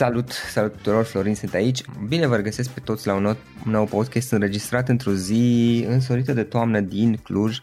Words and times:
Salut, 0.00 0.30
salut 0.30 0.72
tuturor, 0.72 1.04
Florin 1.04 1.34
sunt 1.34 1.54
aici. 1.54 1.80
Bine 2.08 2.26
vă 2.26 2.36
regăsesc 2.36 2.70
pe 2.70 2.80
toți 2.80 3.06
la 3.06 3.14
un 3.14 3.22
nou, 3.22 3.36
un 3.66 3.72
nou 3.72 3.84
podcast 3.84 4.32
înregistrat 4.32 4.88
într-o 4.88 5.12
zi 5.12 5.84
însorită 5.88 6.32
de 6.32 6.42
toamnă 6.42 6.80
din 6.80 7.16
Cluj, 7.22 7.58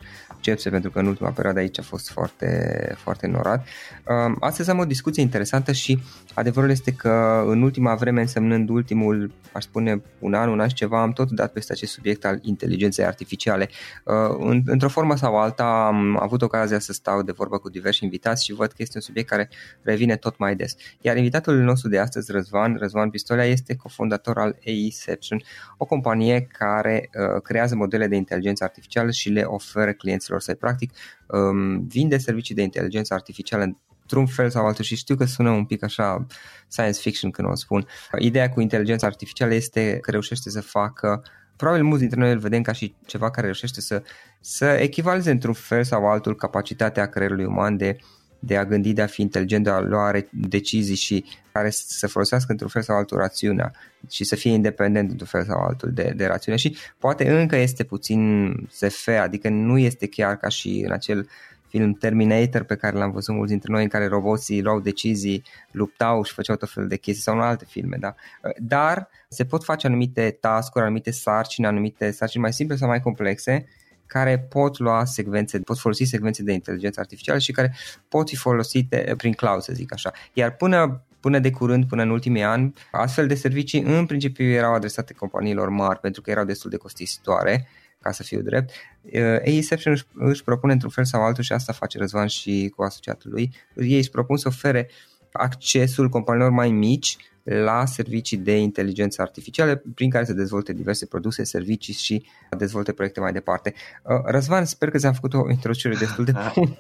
Cepse, 0.47 0.69
pentru 0.69 0.89
că 0.91 0.99
în 0.99 1.05
ultima 1.05 1.29
perioadă 1.29 1.59
aici 1.59 1.79
a 1.79 1.81
fost 1.81 2.09
foarte, 2.09 2.95
foarte 2.97 3.27
norat. 3.27 3.67
Um, 4.03 4.37
astăzi 4.39 4.69
am 4.69 4.79
o 4.79 4.85
discuție 4.85 5.21
interesantă 5.21 5.71
și 5.71 5.99
adevărul 6.33 6.69
este 6.69 6.91
că 6.91 7.43
în 7.47 7.61
ultima 7.61 7.95
vreme, 7.95 8.21
însemnând 8.21 8.69
ultimul, 8.69 9.31
aș 9.51 9.63
spune, 9.63 10.01
un 10.19 10.33
an, 10.33 10.49
un 10.49 10.59
an 10.59 10.67
și 10.67 10.73
ceva, 10.73 11.01
am 11.01 11.11
tot 11.11 11.31
dat 11.31 11.51
peste 11.51 11.71
acest 11.71 11.91
subiect 11.91 12.25
al 12.25 12.39
inteligenței 12.41 13.05
artificiale. 13.05 13.69
Uh, 14.03 14.61
într-o 14.65 14.89
formă 14.89 15.15
sau 15.15 15.37
alta 15.37 15.85
am 15.85 16.19
avut 16.21 16.41
ocazia 16.41 16.79
să 16.79 16.93
stau 16.93 17.21
de 17.21 17.31
vorbă 17.31 17.57
cu 17.57 17.69
diversi 17.69 18.03
invitați 18.03 18.45
și 18.45 18.53
văd 18.53 18.67
că 18.67 18.75
este 18.77 18.93
un 18.95 19.01
subiect 19.01 19.29
care 19.29 19.49
revine 19.81 20.15
tot 20.15 20.37
mai 20.37 20.55
des. 20.55 20.75
Iar 21.01 21.17
invitatul 21.17 21.55
nostru 21.55 21.89
de 21.89 21.99
astăzi, 21.99 22.31
Răzvan, 22.31 22.75
Răzvan 22.79 23.09
Pistolea, 23.09 23.45
este 23.45 23.75
cofondator 23.75 24.38
al 24.38 24.57
AIception, 24.65 25.41
o 25.77 25.85
companie 25.85 26.47
care 26.57 27.09
uh, 27.13 27.41
creează 27.41 27.75
modele 27.75 28.07
de 28.07 28.15
inteligență 28.15 28.63
artificială 28.63 29.11
și 29.11 29.29
le 29.29 29.41
oferă 29.41 29.91
clienților 29.91 30.37
clienților 30.38 30.42
săi. 30.42 30.56
Practic, 30.56 30.92
um, 31.28 31.88
vinde 31.88 32.18
servicii 32.18 32.56
de 32.56 32.62
inteligență 32.62 33.13
artificială 33.13 33.78
într-un 34.01 34.25
fel 34.25 34.50
sau 34.50 34.66
altul 34.66 34.84
și 34.84 34.95
știu 34.95 35.16
că 35.16 35.25
sună 35.25 35.50
un 35.50 35.66
pic 35.66 35.84
așa 35.84 36.25
science 36.68 37.00
fiction 37.00 37.31
când 37.31 37.48
o 37.48 37.56
spun. 37.56 37.88
Ideea 38.19 38.50
cu 38.50 38.62
inteligența 38.62 39.07
artificială 39.07 39.54
este 39.54 39.98
că 40.01 40.12
reușește 40.12 40.50
să 40.50 40.62
facă 40.62 41.22
probabil 41.56 41.84
mulți 41.84 42.01
dintre 42.01 42.19
noi 42.19 42.31
îl 42.31 42.39
vedem 42.39 42.62
ca 42.62 42.72
și 42.72 42.95
ceva 43.06 43.31
care 43.31 43.45
reușește 43.45 43.81
să, 43.81 44.04
să 44.39 44.66
echivaleze 44.66 45.31
într-un 45.31 45.54
fel 45.54 45.84
sau 45.84 46.10
altul 46.10 46.36
capacitatea 46.36 47.10
creierului 47.10 47.45
uman 47.45 47.78
de 47.78 47.98
de 48.39 48.57
a 48.57 48.66
gândi, 48.66 48.94
de 48.94 49.01
a 49.01 49.07
fi 49.07 49.22
inteligent, 49.22 49.63
de 49.63 49.69
a 49.69 49.80
lua 49.80 50.12
decizii 50.31 50.95
și 50.95 51.25
care 51.51 51.69
să 51.69 52.07
folosească 52.07 52.51
într-un 52.51 52.69
fel 52.69 52.81
sau 52.81 52.95
altul 52.95 53.18
rațiunea 53.18 53.72
și 54.10 54.24
să 54.24 54.36
fie 54.36 54.51
independent 54.51 55.10
într-un 55.10 55.28
fel 55.28 55.44
sau 55.45 55.60
altul 55.60 55.92
de, 55.92 56.13
de 56.16 56.25
rațiune 56.25 56.57
și 56.57 56.78
poate 56.98 57.39
încă 57.39 57.56
este 57.56 57.84
puțin 57.84 58.51
SF, 58.69 59.07
adică 59.07 59.50
nu 59.50 59.78
este 59.78 60.07
chiar 60.07 60.38
ca 60.38 60.48
și 60.48 60.84
în 60.86 60.92
acel 60.92 61.28
film 61.68 61.94
Terminator 61.94 62.63
pe 62.63 62.75
care 62.75 62.98
l-am 62.98 63.12
văzut 63.12 63.36
mulți 63.36 63.51
dintre 63.51 63.72
noi 63.72 63.84
în 63.84 63.89
care 63.89 64.07
roboții 64.07 64.62
luau 64.62 64.80
decizii, 64.80 65.44
luptau 65.72 66.24
și 66.24 66.34
făceau 66.34 66.56
tot 66.56 66.69
felul 66.72 66.89
de 66.89 66.98
chestii 66.98 67.24
sau 67.24 67.36
în 67.36 67.42
alte 67.42 67.66
filme, 67.68 67.98
da. 68.00 68.16
Dar 68.57 69.10
se 69.30 69.45
pot 69.45 69.63
face 69.63 69.88
anumite 69.88 70.38
task-uri, 70.39 70.86
anumite 70.86 71.12
sarcini, 71.12 71.68
anumite 71.68 72.12
sarcini 72.12 72.42
mai 72.42 72.54
simple 72.54 72.75
sau 72.75 72.88
mai 72.88 73.01
complexe 73.01 73.66
care 74.07 74.39
pot 74.39 74.77
lua 74.77 75.06
secvențe, 75.06 75.59
pot 75.59 75.77
folosi 75.77 76.04
secvențe 76.04 76.44
de 76.44 76.54
inteligență 76.54 77.00
artificială 77.00 77.39
și 77.39 77.51
care 77.51 77.75
pot 78.09 78.30
fi 78.30 78.36
folosite 78.36 79.13
prin 79.18 79.33
cloud, 79.33 79.62
să 79.62 79.74
zic 79.74 79.94
așa. 79.94 80.12
Iar 80.33 80.56
până 80.56 81.01
până 81.19 81.39
de 81.39 81.51
curând, 81.51 81.86
până 81.86 82.01
în 82.01 82.09
ultimii 82.09 82.44
ani, 82.44 82.74
astfel 82.92 83.27
de 83.27 83.36
servicii 83.36 83.81
în 83.81 84.06
principiu 84.06 84.45
erau 84.45 84.74
adresate 84.74 85.13
companiilor 85.13 85.69
mari 85.69 86.00
pentru 86.00 86.21
că 86.21 86.30
erau 86.31 86.45
destul 86.45 86.69
de 86.69 86.77
costisitoare 86.77 87.68
ca 88.00 88.12
să 88.12 88.24
fiu 88.24 88.42
drept. 88.42 88.71
A-Exception 89.13 89.94
își, 89.94 90.06
își 90.13 90.44
propune 90.44 90.74
într-un 90.74 90.92
fel 90.92 91.06
sau 91.06 91.21
altul 91.21 91.44
și 91.44 91.53
asta 91.53 91.74
face 91.74 91.98
Răzvan 91.98 92.27
și 92.27 92.74
cu 92.75 92.83
asociatul 92.83 93.31
lui. 93.31 93.53
Ei 93.75 93.98
își 93.98 94.10
propun 94.10 94.38
să 94.38 94.48
ofere 94.48 94.89
accesul 95.38 96.10
companiilor 96.10 96.51
mai 96.51 96.72
mici 96.72 97.18
la 97.50 97.86
servicii 97.86 98.38
de 98.38 98.57
inteligență 98.57 99.22
artificială 99.22 99.84
prin 99.95 100.10
care 100.10 100.25
să 100.25 100.34
dezvolte 100.34 100.74
diverse 100.74 101.06
produse, 101.06 101.44
servicii 101.44 101.94
și 101.94 102.25
dezvolte 102.57 102.92
proiecte 102.92 103.19
mai 103.19 103.31
departe. 103.31 103.74
Uh, 104.04 104.16
Răzvan, 104.25 104.66
sper 104.66 104.89
că 104.89 104.98
ți-am 104.98 105.13
făcut 105.13 105.34
o 105.34 105.50
introducere 105.50 105.95
destul 105.95 106.25
de 106.25 106.31
bună. 106.56 106.78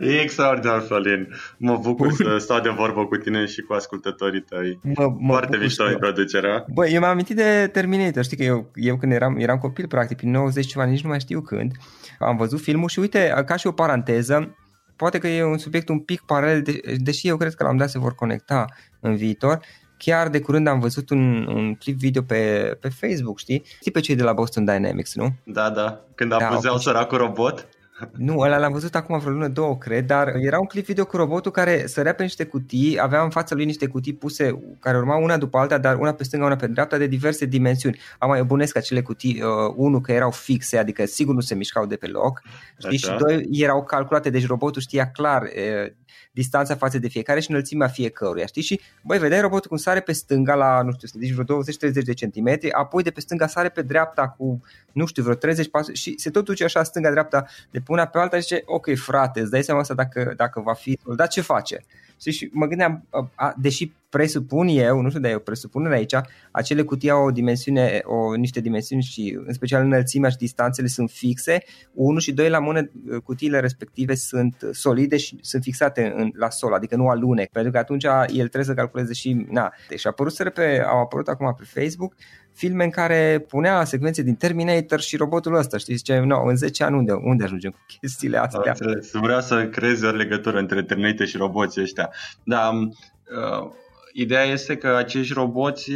e 0.12 0.20
extraordinar, 0.20 0.80
Florin. 0.80 1.28
Mă 1.56 1.78
bucur 1.82 2.12
să 2.12 2.36
stau 2.38 2.60
de 2.60 2.68
vorbă 2.68 3.06
cu 3.06 3.16
tine 3.16 3.46
și 3.46 3.60
cu 3.60 3.72
ascultătorii 3.72 4.40
tăi. 4.40 4.78
Mă, 4.82 5.14
mă 5.18 5.32
Foarte 5.32 5.56
mișto 5.56 5.90
introducerea. 5.90 6.64
Bă, 6.72 6.88
eu 6.88 7.00
m-am 7.00 7.10
amintit 7.10 7.36
de 7.36 7.68
Terminator. 7.72 8.24
Știi 8.24 8.36
că 8.36 8.42
eu, 8.42 8.70
eu 8.74 8.96
când 8.96 9.12
eram, 9.12 9.36
eram 9.38 9.58
copil, 9.58 9.86
practic, 9.86 10.16
prin 10.16 10.30
90 10.30 10.66
ceva, 10.66 10.84
nici 10.84 11.02
nu 11.02 11.08
mai 11.08 11.20
știu 11.20 11.40
când, 11.40 11.72
am 12.18 12.36
văzut 12.36 12.60
filmul 12.60 12.88
și 12.88 12.98
uite, 12.98 13.42
ca 13.46 13.56
și 13.56 13.66
o 13.66 13.72
paranteză, 13.72 14.54
poate 14.96 15.18
că 15.18 15.28
e 15.28 15.42
un 15.42 15.58
subiect 15.58 15.88
un 15.88 15.98
pic 15.98 16.20
paralel, 16.20 16.62
de, 16.62 16.80
deși 16.96 17.28
eu 17.28 17.36
cred 17.36 17.54
că 17.54 17.62
la 17.62 17.70
un 17.70 17.76
dat 17.76 17.90
se 17.90 17.98
vor 17.98 18.14
conecta 18.14 18.64
în 19.00 19.16
viitor. 19.16 19.60
Chiar 19.96 20.28
de 20.28 20.40
curând 20.40 20.66
am 20.66 20.80
văzut 20.80 21.10
un, 21.10 21.46
un 21.46 21.74
clip 21.74 21.98
video 21.98 22.22
pe, 22.22 22.76
pe 22.80 22.88
Facebook, 22.88 23.38
știi? 23.38 23.62
Știi 23.78 23.90
pe 23.90 24.00
cei 24.00 24.14
de 24.14 24.22
la 24.22 24.32
Boston 24.32 24.64
Dynamics, 24.64 25.14
nu? 25.14 25.34
Da, 25.44 25.70
da. 25.70 26.00
Când 26.14 26.30
da, 26.30 26.36
apuzeau 26.36 26.74
okay. 26.74 26.84
săracul 26.84 27.18
robot. 27.18 27.68
Nu, 28.16 28.38
ăla 28.38 28.58
l-am 28.58 28.72
văzut 28.72 28.94
acum 28.94 29.18
vreo 29.18 29.32
lună, 29.32 29.48
două, 29.48 29.78
cred, 29.78 30.06
dar 30.06 30.28
era 30.34 30.58
un 30.58 30.66
clip 30.66 30.84
video 30.84 31.04
cu 31.04 31.16
robotul 31.16 31.50
care 31.50 31.86
sărea 31.86 32.14
pe 32.14 32.22
niște 32.22 32.44
cutii, 32.44 33.00
avea 33.00 33.22
în 33.22 33.30
fața 33.30 33.54
lui 33.54 33.64
niște 33.64 33.86
cutii 33.86 34.14
puse, 34.14 34.60
care 34.80 34.96
urmau 34.96 35.22
una 35.22 35.36
după 35.36 35.58
alta, 35.58 35.78
dar 35.78 35.98
una 35.98 36.12
pe 36.12 36.24
stânga, 36.24 36.46
una 36.46 36.56
pe 36.56 36.66
dreapta, 36.66 36.98
de 36.98 37.06
diverse 37.06 37.44
dimensiuni. 37.46 37.98
Am 38.18 38.28
mai 38.28 38.44
bunesc 38.44 38.76
acele 38.76 39.02
cutii, 39.02 39.42
uh, 39.42 39.72
unul 39.76 40.00
că 40.00 40.12
erau 40.12 40.30
fixe, 40.30 40.78
adică 40.78 41.04
sigur 41.04 41.34
nu 41.34 41.40
se 41.40 41.54
mișcau 41.54 41.86
de 41.86 41.96
pe 41.96 42.06
loc, 42.06 42.42
știi? 42.78 42.98
și 42.98 43.10
doi 43.18 43.48
erau 43.50 43.84
calculate, 43.84 44.30
deci 44.30 44.46
robotul 44.46 44.80
știa 44.80 45.10
clar 45.10 45.42
uh, 45.42 45.92
distanța 46.34 46.74
față 46.74 46.98
de 46.98 47.08
fiecare 47.08 47.40
și 47.40 47.50
înălțimea 47.50 47.88
fiecăruia, 47.88 48.46
știi? 48.46 48.62
Și, 48.62 48.80
băi, 49.02 49.18
vedeai 49.18 49.40
robotul 49.40 49.68
cum 49.68 49.76
sare 49.76 50.00
pe 50.00 50.12
stânga 50.12 50.54
la, 50.54 50.82
nu 50.82 50.92
știu, 50.92 51.08
să 51.08 51.14
zici 51.18 51.32
vreo 51.32 51.62
20-30 51.62 51.92
de 52.04 52.12
centimetri, 52.12 52.72
apoi 52.72 53.02
de 53.02 53.10
pe 53.10 53.20
stânga 53.20 53.46
sare 53.46 53.68
pe 53.68 53.82
dreapta 53.82 54.28
cu, 54.28 54.60
nu 54.92 55.06
știu, 55.06 55.22
vreo 55.22 55.34
30 55.34 55.70
pași 55.70 55.92
și 55.92 56.18
se 56.18 56.30
tot 56.30 56.44
duce 56.44 56.64
așa 56.64 56.82
stânga-dreapta 56.82 57.46
de 57.70 57.80
pe 57.84 57.92
una 57.92 58.06
pe 58.06 58.18
alta 58.18 58.36
și 58.36 58.42
zice, 58.42 58.62
ok, 58.66 58.94
frate, 58.96 59.40
îți 59.40 59.50
dai 59.50 59.62
seama 59.62 59.80
asta 59.80 59.94
dacă, 59.94 60.32
dacă 60.36 60.60
va 60.60 60.72
fi 60.72 60.98
dar 61.16 61.28
ce 61.28 61.40
face? 61.40 61.84
Știi? 62.20 62.32
Și 62.32 62.50
mă 62.52 62.66
gândeam, 62.66 63.06
a, 63.34 63.54
deși 63.56 63.92
presupun 64.14 64.66
eu, 64.68 65.00
nu 65.00 65.08
știu, 65.08 65.20
dar 65.20 65.30
eu 65.30 65.38
presupun 65.38 65.86
aici, 65.86 66.14
acele 66.50 66.82
cutii 66.82 67.10
au 67.10 67.26
o 67.26 67.30
dimensiune, 67.30 68.00
o, 68.04 68.34
niște 68.34 68.60
dimensiuni 68.60 69.02
și 69.02 69.38
în 69.46 69.52
special 69.52 69.84
înălțimea 69.84 70.30
și 70.30 70.36
distanțele 70.36 70.86
sunt 70.86 71.10
fixe, 71.10 71.62
unul 71.92 72.20
și 72.20 72.32
doi 72.32 72.48
la 72.48 72.58
mână 72.58 72.90
cutiile 73.24 73.60
respective 73.60 74.14
sunt 74.14 74.68
solide 74.72 75.16
și 75.16 75.38
sunt 75.40 75.62
fixate 75.62 76.12
în, 76.16 76.30
la 76.34 76.50
sol, 76.50 76.72
adică 76.72 76.96
nu 76.96 77.08
alunec, 77.08 77.50
pentru 77.50 77.72
că 77.72 77.78
atunci 77.78 78.04
el 78.04 78.48
trebuie 78.48 78.64
să 78.64 78.74
calculeze 78.74 79.12
și, 79.12 79.46
na, 79.50 79.72
deci 79.88 80.06
a 80.06 80.08
apărut 80.08 80.50
pe, 80.54 80.84
au 80.86 81.00
apărut 81.00 81.28
acum 81.28 81.54
pe 81.58 81.80
Facebook 81.80 82.14
filme 82.52 82.84
în 82.84 82.90
care 82.90 83.44
punea 83.48 83.84
secvențe 83.84 84.22
din 84.22 84.34
Terminator 84.34 85.00
și 85.00 85.16
robotul 85.16 85.54
ăsta, 85.54 85.78
știi, 85.78 85.94
zice, 85.94 86.18
no, 86.18 86.42
în 86.44 86.56
10 86.56 86.84
ani 86.84 86.96
unde, 86.96 87.12
unde 87.12 87.44
ajungem 87.44 87.70
cu 87.70 87.78
chestiile 88.00 88.38
astea? 88.38 88.74
Vreau 89.12 89.40
să 89.40 89.66
creezi 89.66 90.04
o 90.04 90.10
legătură 90.10 90.58
între 90.58 90.82
Terminator 90.82 91.26
și 91.26 91.36
roboții 91.36 91.82
ăștia. 91.82 92.10
Da, 92.44 92.70
uh, 92.70 93.70
ideea 94.14 94.44
este 94.44 94.76
că 94.76 94.88
acești 94.88 95.32
roboți, 95.32 95.90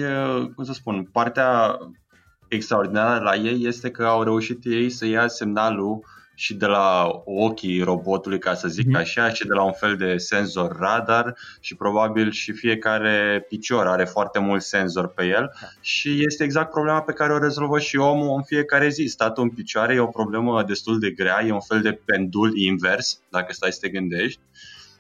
cum 0.54 0.64
să 0.64 0.72
spun, 0.72 1.08
partea 1.12 1.78
extraordinară 2.48 3.24
la 3.24 3.34
ei 3.34 3.66
este 3.66 3.90
că 3.90 4.06
au 4.06 4.22
reușit 4.22 4.64
ei 4.64 4.90
să 4.90 5.06
ia 5.06 5.28
semnalul 5.28 6.04
și 6.34 6.54
de 6.54 6.66
la 6.66 7.10
ochii 7.24 7.82
robotului, 7.82 8.38
ca 8.38 8.54
să 8.54 8.68
zic 8.68 8.86
mm. 8.86 8.94
așa, 8.94 9.28
și 9.28 9.46
de 9.46 9.52
la 9.52 9.62
un 9.62 9.72
fel 9.72 9.96
de 9.96 10.16
senzor 10.16 10.76
radar 10.78 11.36
și 11.60 11.74
probabil 11.76 12.30
și 12.30 12.52
fiecare 12.52 13.44
picior 13.48 13.86
are 13.86 14.04
foarte 14.04 14.38
mult 14.38 14.62
senzor 14.62 15.08
pe 15.08 15.24
el 15.24 15.50
da. 15.60 15.66
și 15.80 16.24
este 16.26 16.44
exact 16.44 16.70
problema 16.70 17.02
pe 17.02 17.12
care 17.12 17.32
o 17.32 17.38
rezolvă 17.38 17.78
și 17.78 17.96
omul 17.96 18.36
în 18.36 18.42
fiecare 18.42 18.88
zi. 18.88 19.06
Statul 19.06 19.42
în 19.42 19.50
picioare 19.50 19.94
e 19.94 19.98
o 19.98 20.06
problemă 20.06 20.62
destul 20.62 20.98
de 20.98 21.10
grea, 21.10 21.44
e 21.46 21.52
un 21.52 21.60
fel 21.60 21.80
de 21.80 22.00
pendul 22.04 22.56
invers, 22.56 23.20
dacă 23.30 23.52
stai 23.52 23.72
să 23.72 23.78
te 23.80 23.88
gândești 23.88 24.40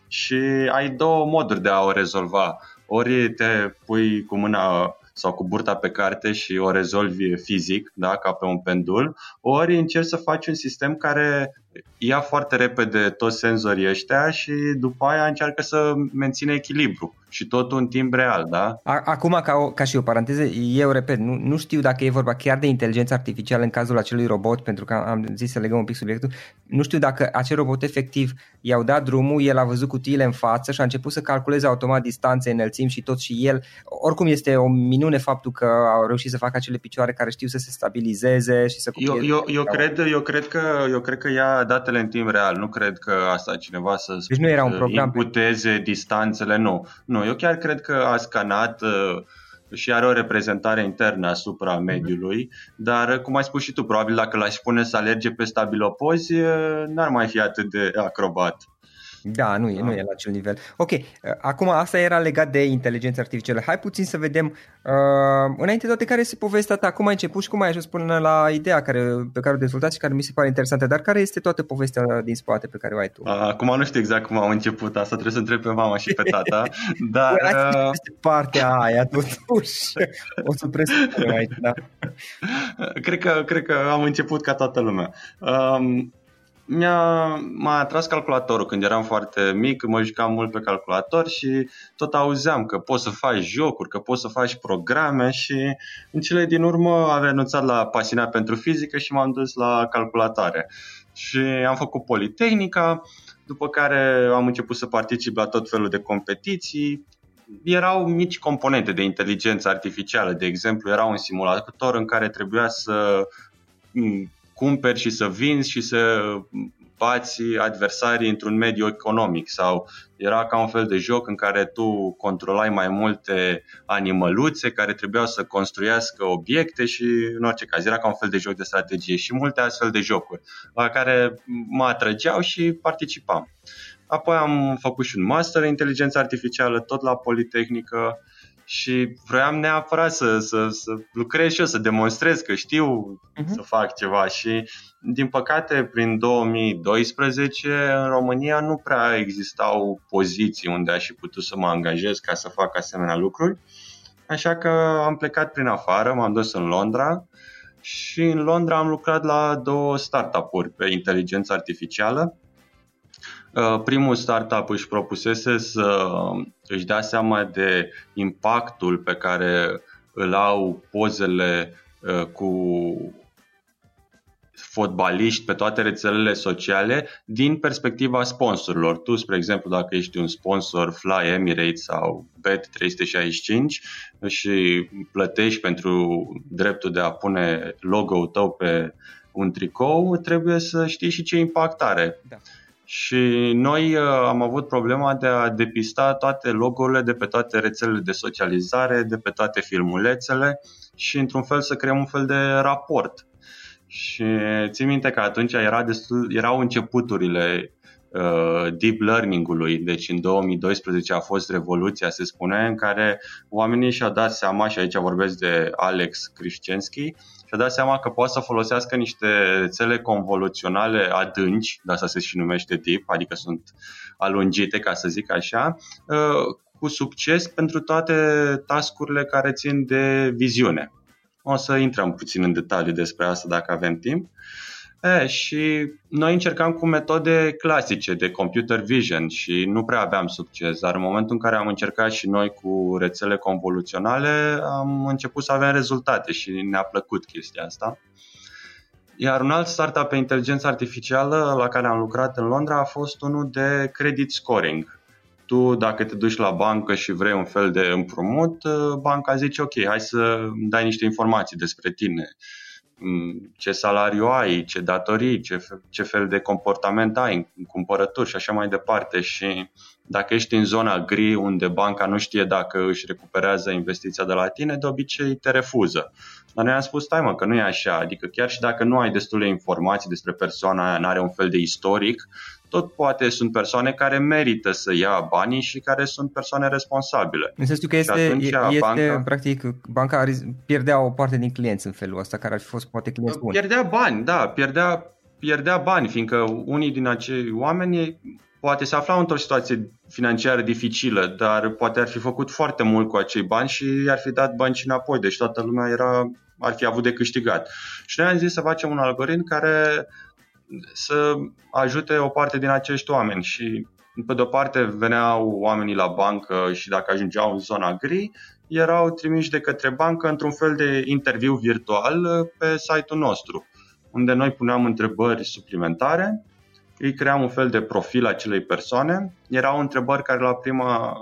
și 0.08 0.34
ai 0.72 0.90
două 0.90 1.26
moduri 1.26 1.62
de 1.62 1.68
a 1.68 1.82
o 1.82 1.90
rezolva 1.90 2.58
ori 2.90 3.34
te 3.34 3.74
pui 3.86 4.24
cu 4.24 4.36
mâna 4.36 4.96
sau 5.12 5.32
cu 5.32 5.44
burta 5.44 5.74
pe 5.74 5.90
carte 5.90 6.32
și 6.32 6.56
o 6.56 6.70
rezolvi 6.70 7.36
fizic, 7.36 7.92
da, 7.94 8.16
ca 8.16 8.32
pe 8.32 8.44
un 8.44 8.58
pendul, 8.58 9.16
ori 9.40 9.78
încerci 9.78 10.06
să 10.06 10.16
faci 10.16 10.46
un 10.46 10.54
sistem 10.54 10.94
care 10.96 11.54
ia 11.98 12.20
foarte 12.20 12.56
repede 12.56 13.10
toți 13.10 13.38
senzorii 13.38 13.88
ăștia 13.88 14.30
și 14.30 14.52
după 14.78 15.06
aia 15.06 15.26
încearcă 15.26 15.62
să 15.62 15.94
menține 16.12 16.52
echilibru 16.52 17.14
și 17.28 17.46
totul 17.46 17.78
în 17.78 17.86
timp 17.86 18.14
real, 18.14 18.46
da? 18.50 18.80
Acum, 18.82 19.40
ca, 19.44 19.54
o, 19.54 19.70
ca 19.70 19.84
și 19.84 19.96
o 19.96 20.02
paranteză, 20.02 20.42
eu 20.52 20.90
repet, 20.90 21.18
nu, 21.18 21.34
nu 21.34 21.56
știu 21.56 21.80
dacă 21.80 22.04
e 22.04 22.10
vorba 22.10 22.34
chiar 22.34 22.58
de 22.58 22.66
inteligență 22.66 23.14
artificială 23.14 23.62
în 23.62 23.70
cazul 23.70 23.98
acelui 23.98 24.26
robot, 24.26 24.60
pentru 24.60 24.84
că 24.84 24.94
am 24.94 25.26
zis 25.34 25.52
să 25.52 25.58
legăm 25.58 25.78
un 25.78 25.84
pic 25.84 25.96
subiectul, 25.96 26.30
nu 26.64 26.82
știu 26.82 26.98
dacă 26.98 27.28
acel 27.32 27.56
robot 27.56 27.82
efectiv 27.82 28.32
i-au 28.60 28.82
dat 28.82 29.04
drumul, 29.04 29.42
el 29.42 29.58
a 29.58 29.64
văzut 29.64 29.88
cutiile 29.88 30.24
în 30.24 30.32
față 30.32 30.72
și 30.72 30.80
a 30.80 30.82
început 30.82 31.12
să 31.12 31.20
calculeze 31.20 31.66
automat 31.66 32.02
distanțe, 32.02 32.50
înălțimi 32.50 32.90
și 32.90 33.02
tot 33.02 33.18
și 33.18 33.46
el. 33.46 33.62
Oricum 33.84 34.26
este 34.26 34.56
o 34.56 34.68
minune 34.68 35.18
faptul 35.18 35.52
că 35.52 35.66
au 35.94 36.06
reușit 36.06 36.30
să 36.30 36.38
facă 36.38 36.56
acele 36.56 36.76
picioare 36.76 37.12
care 37.12 37.30
știu 37.30 37.48
să 37.48 37.58
se 37.58 37.70
stabilizeze 37.70 38.66
și 38.66 38.80
să 38.80 38.90
eu, 38.94 39.22
eu, 39.22 39.44
eu, 39.46 39.64
cred, 39.64 39.98
eu, 39.98 40.20
cred 40.20 40.48
că, 40.48 40.86
eu 40.90 41.00
cred 41.00 41.18
că 41.18 41.28
ia 41.58 41.64
datele 41.64 41.98
în 41.98 42.08
timp 42.08 42.30
real, 42.30 42.56
nu 42.56 42.68
cred 42.68 42.98
că 42.98 43.12
asta 43.32 43.56
cineva 43.56 43.96
să 43.96 44.16
deci 44.28 44.38
nu 44.38 44.48
era 44.48 44.64
un 44.64 44.76
program 44.76 45.04
imputeze 45.04 45.70
pe... 45.70 45.78
distanțele, 45.78 46.56
nu. 46.56 46.86
Nu, 47.04 47.24
eu 47.24 47.34
chiar 47.34 47.56
cred 47.56 47.80
că 47.80 47.94
a 47.94 48.16
scanat 48.16 48.82
uh, 48.82 49.22
și 49.72 49.92
are 49.92 50.06
o 50.06 50.12
reprezentare 50.12 50.82
internă 50.82 51.28
asupra 51.28 51.74
mhm. 51.74 51.84
mediului, 51.84 52.50
dar 52.76 53.20
cum 53.20 53.36
ai 53.36 53.44
spus 53.44 53.62
și 53.62 53.72
tu, 53.72 53.84
probabil 53.84 54.14
dacă 54.14 54.36
l-aș 54.36 54.56
pune 54.56 54.84
să 54.84 54.96
alerge 54.96 55.30
pe 55.30 55.44
stabilopozi, 55.44 56.34
uh, 56.34 56.84
n-ar 56.86 57.08
mai 57.08 57.26
fi 57.26 57.40
atât 57.40 57.70
de 57.70 57.90
acrobat. 57.96 58.56
Da, 59.32 59.56
nu 59.56 59.68
e, 59.68 59.80
nu 59.80 59.92
e 59.92 60.02
la 60.02 60.12
acel 60.12 60.32
nivel. 60.32 60.58
Ok, 60.76 60.90
uh, 60.90 61.00
acum 61.40 61.68
asta 61.68 61.98
era 61.98 62.18
legat 62.18 62.52
de 62.52 62.64
inteligența 62.64 63.20
artificială. 63.20 63.60
Hai 63.66 63.78
puțin 63.78 64.04
să 64.04 64.18
vedem, 64.18 64.46
uh, 64.46 65.54
înainte 65.56 65.80
de 65.80 65.86
toate, 65.86 66.04
care 66.04 66.20
este 66.20 66.36
povestea 66.36 66.76
ta, 66.76 66.90
cum 66.90 67.06
ai 67.06 67.12
început 67.12 67.42
și 67.42 67.48
cum 67.48 67.62
ai 67.62 67.68
ajuns 67.68 67.86
până 67.86 68.18
la 68.18 68.46
ideea 68.50 68.82
care, 68.82 69.00
pe 69.32 69.40
care 69.40 69.54
o 69.54 69.58
dezvoltați 69.58 69.94
și 69.94 70.00
care 70.00 70.14
mi 70.14 70.22
se 70.22 70.30
pare 70.34 70.48
interesantă, 70.48 70.86
dar 70.86 71.00
care 71.00 71.20
este 71.20 71.40
toată 71.40 71.62
povestea 71.62 72.20
din 72.24 72.34
spate 72.34 72.66
pe 72.66 72.76
care 72.76 72.94
o 72.94 72.98
ai 72.98 73.08
tu? 73.08 73.22
Acum 73.24 73.76
nu 73.76 73.84
știu 73.84 74.00
exact 74.00 74.26
cum 74.26 74.38
am 74.38 74.50
început, 74.50 74.96
asta 74.96 75.14
trebuie 75.14 75.32
să 75.32 75.38
întreb 75.38 75.62
pe 75.62 75.68
mama 75.68 75.96
și 75.96 76.14
pe 76.14 76.22
tata, 76.22 76.62
dar... 77.16 77.32
Uh... 77.32 77.90
Este 77.92 78.14
partea 78.20 78.70
aia, 78.70 79.04
totuși. 79.04 79.92
o 80.44 80.52
să 80.54 80.66
presupunem 80.66 81.34
aici, 81.34 81.56
da. 81.60 81.72
cred, 83.06 83.18
că, 83.18 83.42
cred 83.46 83.62
că 83.62 83.74
am 83.90 84.02
început 84.02 84.42
ca 84.42 84.54
toată 84.54 84.80
lumea. 84.80 85.12
Um, 85.38 86.12
mi-a, 86.68 87.24
m-a 87.54 87.78
atras 87.78 88.06
calculatorul 88.06 88.66
când 88.66 88.82
eram 88.82 89.02
foarte 89.02 89.52
mic, 89.52 89.82
mă 89.86 90.02
jucam 90.02 90.32
mult 90.32 90.50
pe 90.50 90.60
calculator 90.60 91.28
și 91.28 91.68
tot 91.96 92.14
auzeam 92.14 92.66
că 92.66 92.78
poți 92.78 93.02
să 93.02 93.10
faci 93.10 93.44
jocuri, 93.44 93.88
că 93.88 93.98
poți 93.98 94.20
să 94.20 94.28
faci 94.28 94.54
programe 94.54 95.30
și 95.30 95.76
în 96.10 96.20
cele 96.20 96.46
din 96.46 96.62
urmă 96.62 97.12
am 97.12 97.22
renunțat 97.22 97.64
la 97.64 97.86
pasiunea 97.86 98.28
pentru 98.28 98.54
fizică 98.54 98.98
și 98.98 99.12
m-am 99.12 99.32
dus 99.32 99.54
la 99.54 99.86
calculatoare. 99.90 100.70
Și 101.12 101.38
am 101.38 101.76
făcut 101.76 102.04
Politehnica, 102.04 103.02
după 103.46 103.68
care 103.68 104.30
am 104.34 104.46
început 104.46 104.76
să 104.76 104.86
particip 104.86 105.36
la 105.36 105.46
tot 105.46 105.70
felul 105.70 105.88
de 105.88 105.98
competiții. 105.98 107.06
Erau 107.64 108.06
mici 108.06 108.38
componente 108.38 108.92
de 108.92 109.02
inteligență 109.02 109.68
artificială, 109.68 110.32
de 110.32 110.46
exemplu, 110.46 110.90
era 110.90 111.04
un 111.04 111.16
simulator 111.16 111.94
în 111.94 112.06
care 112.06 112.28
trebuia 112.28 112.68
să 112.68 113.26
cumperi 114.58 114.98
și 114.98 115.10
să 115.10 115.28
vinzi 115.28 115.70
și 115.70 115.80
să 115.80 116.22
bați 116.96 117.42
adversarii 117.58 118.28
într-un 118.28 118.56
mediu 118.56 118.86
economic 118.86 119.48
sau 119.48 119.88
era 120.16 120.46
ca 120.46 120.58
un 120.58 120.68
fel 120.68 120.86
de 120.86 120.96
joc 120.96 121.28
în 121.28 121.34
care 121.34 121.64
tu 121.64 122.12
controlai 122.12 122.70
mai 122.70 122.88
multe 122.88 123.64
animăluțe 123.86 124.70
care 124.70 124.94
trebuiau 124.94 125.26
să 125.26 125.44
construiască 125.44 126.24
obiecte 126.24 126.84
și 126.84 127.04
în 127.38 127.44
orice 127.44 127.64
caz 127.64 127.86
era 127.86 127.98
ca 127.98 128.06
un 128.06 128.14
fel 128.14 128.28
de 128.28 128.38
joc 128.38 128.54
de 128.54 128.62
strategie 128.62 129.16
și 129.16 129.34
multe 129.34 129.60
astfel 129.60 129.90
de 129.90 130.00
jocuri 130.00 130.40
la 130.74 130.88
care 130.88 131.42
mă 131.68 131.84
atrăgeau 131.84 132.40
și 132.40 132.72
participam. 132.72 133.48
Apoi 134.06 134.36
am 134.36 134.76
făcut 134.80 135.04
și 135.04 135.16
un 135.16 135.24
master 135.24 135.62
în 135.62 135.68
inteligență 135.68 136.18
artificială 136.18 136.80
tot 136.80 137.02
la 137.02 137.16
Politehnică 137.16 138.18
și 138.70 139.16
vroiam 139.26 139.58
neapărat 139.58 140.12
să, 140.12 140.38
să, 140.38 140.68
să 140.68 140.90
lucrez 141.12 141.52
și 141.52 141.60
eu, 141.60 141.66
să 141.66 141.78
demonstrez 141.78 142.40
că 142.40 142.54
știu 142.54 143.20
uh-huh. 143.40 143.46
să 143.46 143.62
fac 143.62 143.94
ceva 143.94 144.26
și 144.26 144.68
din 145.00 145.28
păcate 145.28 145.84
prin 145.84 146.18
2012 146.18 147.68
în 147.96 148.08
România 148.08 148.60
nu 148.60 148.76
prea 148.76 149.16
existau 149.16 150.00
poziții 150.08 150.68
unde 150.68 150.90
aș 150.90 151.06
fi 151.06 151.12
putut 151.12 151.42
să 151.42 151.56
mă 151.56 151.66
angajez 151.66 152.18
ca 152.18 152.34
să 152.34 152.48
fac 152.48 152.76
asemenea 152.76 153.16
lucruri. 153.16 153.58
Așa 154.26 154.56
că 154.56 154.68
am 155.04 155.16
plecat 155.16 155.52
prin 155.52 155.66
afară, 155.66 156.14
m-am 156.14 156.32
dus 156.32 156.52
în 156.52 156.66
Londra 156.66 157.24
și 157.80 158.22
în 158.22 158.38
Londra 158.42 158.78
am 158.78 158.88
lucrat 158.88 159.24
la 159.24 159.56
două 159.56 159.96
startup-uri 159.96 160.70
pe 160.70 160.90
inteligență 160.90 161.52
artificială 161.52 162.38
Uh, 162.38 162.47
primul 163.84 164.14
startup 164.14 164.70
își 164.70 164.88
propusese 164.88 165.58
să 165.58 166.10
își 166.66 166.84
dea 166.84 167.00
seama 167.00 167.44
de 167.44 167.90
impactul 168.14 168.98
pe 168.98 169.14
care 169.14 169.82
îl 170.12 170.34
au 170.34 170.82
pozele 170.90 171.74
uh, 172.00 172.24
cu 172.24 172.52
fotbaliști 174.52 175.44
pe 175.44 175.54
toate 175.54 175.82
rețelele 175.82 176.32
sociale 176.32 177.08
din 177.24 177.56
perspectiva 177.56 178.22
sponsorilor. 178.22 178.98
Tu, 178.98 179.16
spre 179.16 179.36
exemplu, 179.36 179.70
dacă 179.70 179.96
ești 179.96 180.18
un 180.18 180.26
sponsor 180.26 180.92
Fly 180.92 181.28
Emirates 181.32 181.82
sau 181.82 182.26
Bet365 182.48 183.64
și 184.26 184.88
plătești 185.12 185.60
pentru 185.60 186.26
dreptul 186.50 186.92
de 186.92 187.00
a 187.00 187.10
pune 187.10 187.74
logo-ul 187.80 188.26
tău 188.26 188.50
pe 188.50 188.94
un 189.32 189.52
tricou, 189.52 190.16
trebuie 190.16 190.58
să 190.58 190.86
știi 190.86 191.10
și 191.10 191.22
ce 191.22 191.38
impact 191.38 191.80
are. 191.80 192.20
Da. 192.28 192.36
Și 192.90 193.52
noi 193.54 193.94
uh, 193.94 194.02
am 194.02 194.42
avut 194.42 194.68
problema 194.68 195.14
de 195.14 195.26
a 195.26 195.48
depista 195.48 196.14
toate 196.14 196.50
logo-urile 196.50 197.02
de 197.02 197.14
pe 197.14 197.26
toate 197.26 197.58
rețelele 197.58 198.00
de 198.00 198.12
socializare, 198.12 199.02
de 199.02 199.18
pe 199.18 199.30
toate 199.30 199.60
filmulețele 199.60 200.60
și 200.96 201.18
într-un 201.18 201.42
fel 201.42 201.60
să 201.60 201.74
creăm 201.74 201.98
un 201.98 202.06
fel 202.06 202.26
de 202.26 202.34
raport. 202.34 203.26
Și 203.86 204.24
țin 204.70 204.86
minte 204.86 205.10
că 205.10 205.20
atunci 205.20 205.52
era 205.52 205.82
destul, 205.82 206.34
erau 206.36 206.58
începuturile 206.58 207.72
uh, 207.72 207.78
deep 208.76 209.00
learning-ului, 209.00 209.78
deci 209.78 210.08
în 210.08 210.20
2012 210.20 211.12
a 211.12 211.20
fost 211.20 211.50
revoluția, 211.50 212.10
se 212.10 212.24
spune, 212.24 212.66
în 212.66 212.76
care 212.76 213.20
oamenii 213.48 213.90
și-au 213.90 214.10
dat 214.10 214.32
seama, 214.32 214.68
și 214.68 214.78
aici 214.78 214.96
vorbesc 214.96 215.38
de 215.38 215.70
Alex 215.76 216.26
Krishchensky, 216.26 217.14
și-a 217.46 217.58
dat 217.58 217.72
seama 217.72 217.98
că 217.98 218.08
poate 218.08 218.32
să 218.32 218.40
folosească 218.40 218.96
niște 218.96 219.26
rețele 219.60 219.98
convoluționale 219.98 221.08
adânci, 221.12 221.80
de 221.82 221.92
asta 221.92 222.06
se 222.06 222.20
și 222.20 222.36
numește 222.36 222.76
tip, 222.76 223.10
adică 223.10 223.34
sunt 223.34 223.74
alungite, 224.16 224.78
ca 224.78 224.94
să 224.94 225.08
zic 225.08 225.32
așa, 225.32 225.76
uh, 226.06 226.56
cu 226.78 226.88
succes 226.88 227.46
pentru 227.46 227.80
toate 227.80 228.14
tascurile 228.66 229.24
care 229.24 229.52
țin 229.52 229.86
de 229.86 230.32
viziune. 230.36 230.92
O 231.42 231.56
să 231.56 231.76
intrăm 231.76 232.14
puțin 232.14 232.42
în 232.42 232.52
detalii 232.52 232.92
despre 232.92 233.26
asta 233.26 233.48
dacă 233.48 233.72
avem 233.72 233.98
timp. 233.98 234.30
E, 235.02 235.26
și 235.26 235.92
noi 236.08 236.32
încercam 236.32 236.72
cu 236.72 236.86
metode 236.86 237.52
clasice 237.52 238.14
de 238.14 238.30
computer 238.30 238.80
vision 238.80 239.28
și 239.28 239.64
nu 239.64 239.84
prea 239.84 240.00
aveam 240.00 240.26
succes, 240.26 240.80
dar 240.80 240.94
în 240.94 241.00
momentul 241.00 241.34
în 241.34 241.40
care 241.40 241.56
am 241.56 241.66
încercat 241.66 242.12
și 242.12 242.28
noi 242.28 242.48
cu 242.48 242.96
rețele 242.98 243.36
convoluționale, 243.36 244.60
am 244.62 245.06
început 245.06 245.44
să 245.44 245.52
avem 245.52 245.72
rezultate 245.72 246.32
și 246.32 246.50
ne-a 246.50 246.82
plăcut 246.82 247.24
chestia 247.24 247.64
asta. 247.64 247.98
Iar 249.16 249.40
un 249.40 249.50
alt 249.50 249.66
startup 249.66 250.08
pe 250.08 250.16
inteligență 250.16 250.66
artificială 250.66 251.54
la 251.58 251.68
care 251.68 251.86
am 251.86 251.98
lucrat 251.98 252.36
în 252.36 252.46
Londra 252.46 252.80
a 252.80 252.84
fost 252.84 253.22
unul 253.22 253.48
de 253.52 253.90
credit 253.92 254.32
scoring. 254.32 255.00
Tu, 255.46 255.74
dacă 255.74 256.04
te 256.04 256.14
duci 256.14 256.36
la 256.36 256.50
bancă 256.50 256.94
și 256.94 257.12
vrei 257.12 257.32
un 257.32 257.44
fel 257.44 257.70
de 257.70 257.80
împrumut, 257.80 258.58
banca 259.00 259.36
zice 259.36 259.62
ok, 259.62 259.84
hai 259.86 260.00
să 260.00 260.48
dai 260.68 260.84
niște 260.84 261.04
informații 261.04 261.56
despre 261.56 261.92
tine 261.92 262.24
Mm, 262.24 262.57
ce 263.56 263.72
salariu 263.72 264.26
ai, 264.26 264.64
ce 264.64 264.80
datorii, 264.80 265.40
ce, 265.40 265.66
ce 265.88 266.02
fel 266.02 266.28
de 266.28 266.38
comportament 266.38 267.16
ai 267.16 267.34
în 267.56 267.64
cumpărături 267.64 268.28
și 268.28 268.36
așa 268.36 268.52
mai 268.52 268.68
departe. 268.68 269.20
Și 269.20 269.70
dacă 270.02 270.34
ești 270.34 270.54
în 270.54 270.64
zona 270.64 270.98
gri 271.04 271.34
unde 271.34 271.68
banca 271.68 272.06
nu 272.06 272.18
știe 272.18 272.44
dacă 272.44 272.86
își 272.88 273.06
recuperează 273.06 273.70
investiția 273.70 274.24
de 274.24 274.32
la 274.32 274.48
tine, 274.48 274.76
de 274.76 274.86
obicei 274.86 275.36
te 275.36 275.50
refuză. 275.50 276.12
Dar 276.54 276.64
noi 276.64 276.74
am 276.74 276.80
spus, 276.80 277.04
stai 277.04 277.20
mă, 277.20 277.34
că 277.34 277.44
nu 277.44 277.54
e 277.54 277.62
așa, 277.62 277.98
adică 277.98 278.26
chiar 278.26 278.50
și 278.50 278.60
dacă 278.60 278.84
nu 278.84 278.98
ai 278.98 279.10
destule 279.10 279.48
informații 279.48 280.08
despre 280.08 280.32
persoana 280.32 280.88
aia, 280.88 280.98
nu 280.98 281.06
are 281.06 281.20
un 281.20 281.30
fel 281.30 281.48
de 281.48 281.58
istoric, 281.58 282.28
tot 282.68 282.92
poate 282.92 283.28
sunt 283.28 283.52
persoane 283.52 283.92
care 283.92 284.18
merită 284.18 284.70
să 284.72 284.94
ia 284.94 285.26
banii 285.30 285.60
și 285.60 285.80
care 285.80 286.04
sunt 286.04 286.32
persoane 286.32 286.68
responsabile. 286.68 287.52
În 287.56 287.66
sensul 287.66 287.88
că 287.88 287.96
este, 287.96 288.36
este 288.40 288.78
banca, 288.80 289.22
practic, 289.24 289.62
banca 289.88 290.24
pierdea 290.66 291.00
o 291.00 291.10
parte 291.10 291.36
din 291.36 291.50
clienți 291.50 291.86
în 291.86 291.92
felul 291.92 292.18
ăsta, 292.18 292.36
care 292.36 292.54
ar 292.54 292.60
fi 292.60 292.66
fost 292.66 292.86
poate 292.86 293.12
clienți 293.12 293.38
buni. 293.38 293.52
Pierdea 293.52 293.82
bani, 293.82 294.24
da, 294.24 294.48
pierdea, 294.48 295.04
pierdea 295.38 295.76
bani, 295.76 296.08
fiindcă 296.08 296.36
unii 296.64 296.90
din 296.90 297.06
acei 297.06 297.50
oameni 297.52 298.20
poate 298.60 298.84
se 298.84 298.94
aflau 298.94 299.18
într-o 299.18 299.36
situație 299.36 299.90
financiară 300.08 300.62
dificilă, 300.62 301.26
dar 301.26 301.68
poate 301.68 302.00
ar 302.00 302.08
fi 302.08 302.18
făcut 302.18 302.50
foarte 302.50 302.82
mult 302.82 303.08
cu 303.08 303.16
acei 303.16 303.42
bani 303.42 303.68
și 303.68 304.02
i-ar 304.04 304.18
fi 304.18 304.30
dat 304.30 304.54
bani 304.54 304.74
și 304.74 304.86
înapoi, 304.86 305.18
deci 305.18 305.36
toată 305.36 305.62
lumea 305.62 305.88
era, 305.88 306.30
ar 306.58 306.72
fi 306.72 306.84
avut 306.84 307.02
de 307.02 307.12
câștigat. 307.12 307.70
Și 308.06 308.20
noi 308.20 308.28
am 308.28 308.38
zis 308.38 308.52
să 308.52 308.60
facem 308.60 308.90
un 308.90 308.98
algoritm 308.98 309.44
care 309.44 310.06
să 310.92 311.34
ajute 311.72 312.16
o 312.16 312.28
parte 312.28 312.58
din 312.58 312.68
acești 312.68 313.10
oameni 313.10 313.42
și 313.42 313.86
pe 314.26 314.34
de 314.34 314.42
o 314.42 314.44
parte 314.44 314.82
veneau 314.82 315.50
oamenii 315.50 315.94
la 315.94 316.06
bancă 316.06 316.72
și 316.72 316.88
dacă 316.88 317.12
ajungeau 317.12 317.52
în 317.52 317.58
zona 317.58 317.94
gri, 317.94 318.30
erau 318.66 319.10
trimiși 319.10 319.50
de 319.50 319.60
către 319.60 319.90
bancă 319.90 320.28
într-un 320.28 320.52
fel 320.52 320.74
de 320.74 321.02
interviu 321.04 321.54
virtual 321.54 322.46
pe 322.58 322.76
site-ul 322.76 323.20
nostru, 323.20 323.66
unde 324.10 324.32
noi 324.32 324.50
puneam 324.50 324.84
întrebări 324.84 325.44
suplimentare, 325.44 326.44
îi 326.98 327.14
cream 327.14 327.42
un 327.42 327.48
fel 327.48 327.70
de 327.70 327.82
profil 327.82 328.26
acelei 328.26 328.60
persoane. 328.60 329.34
Erau 329.48 329.80
întrebări 329.80 330.22
care 330.22 330.40
la 330.40 330.54
prima, 330.54 331.16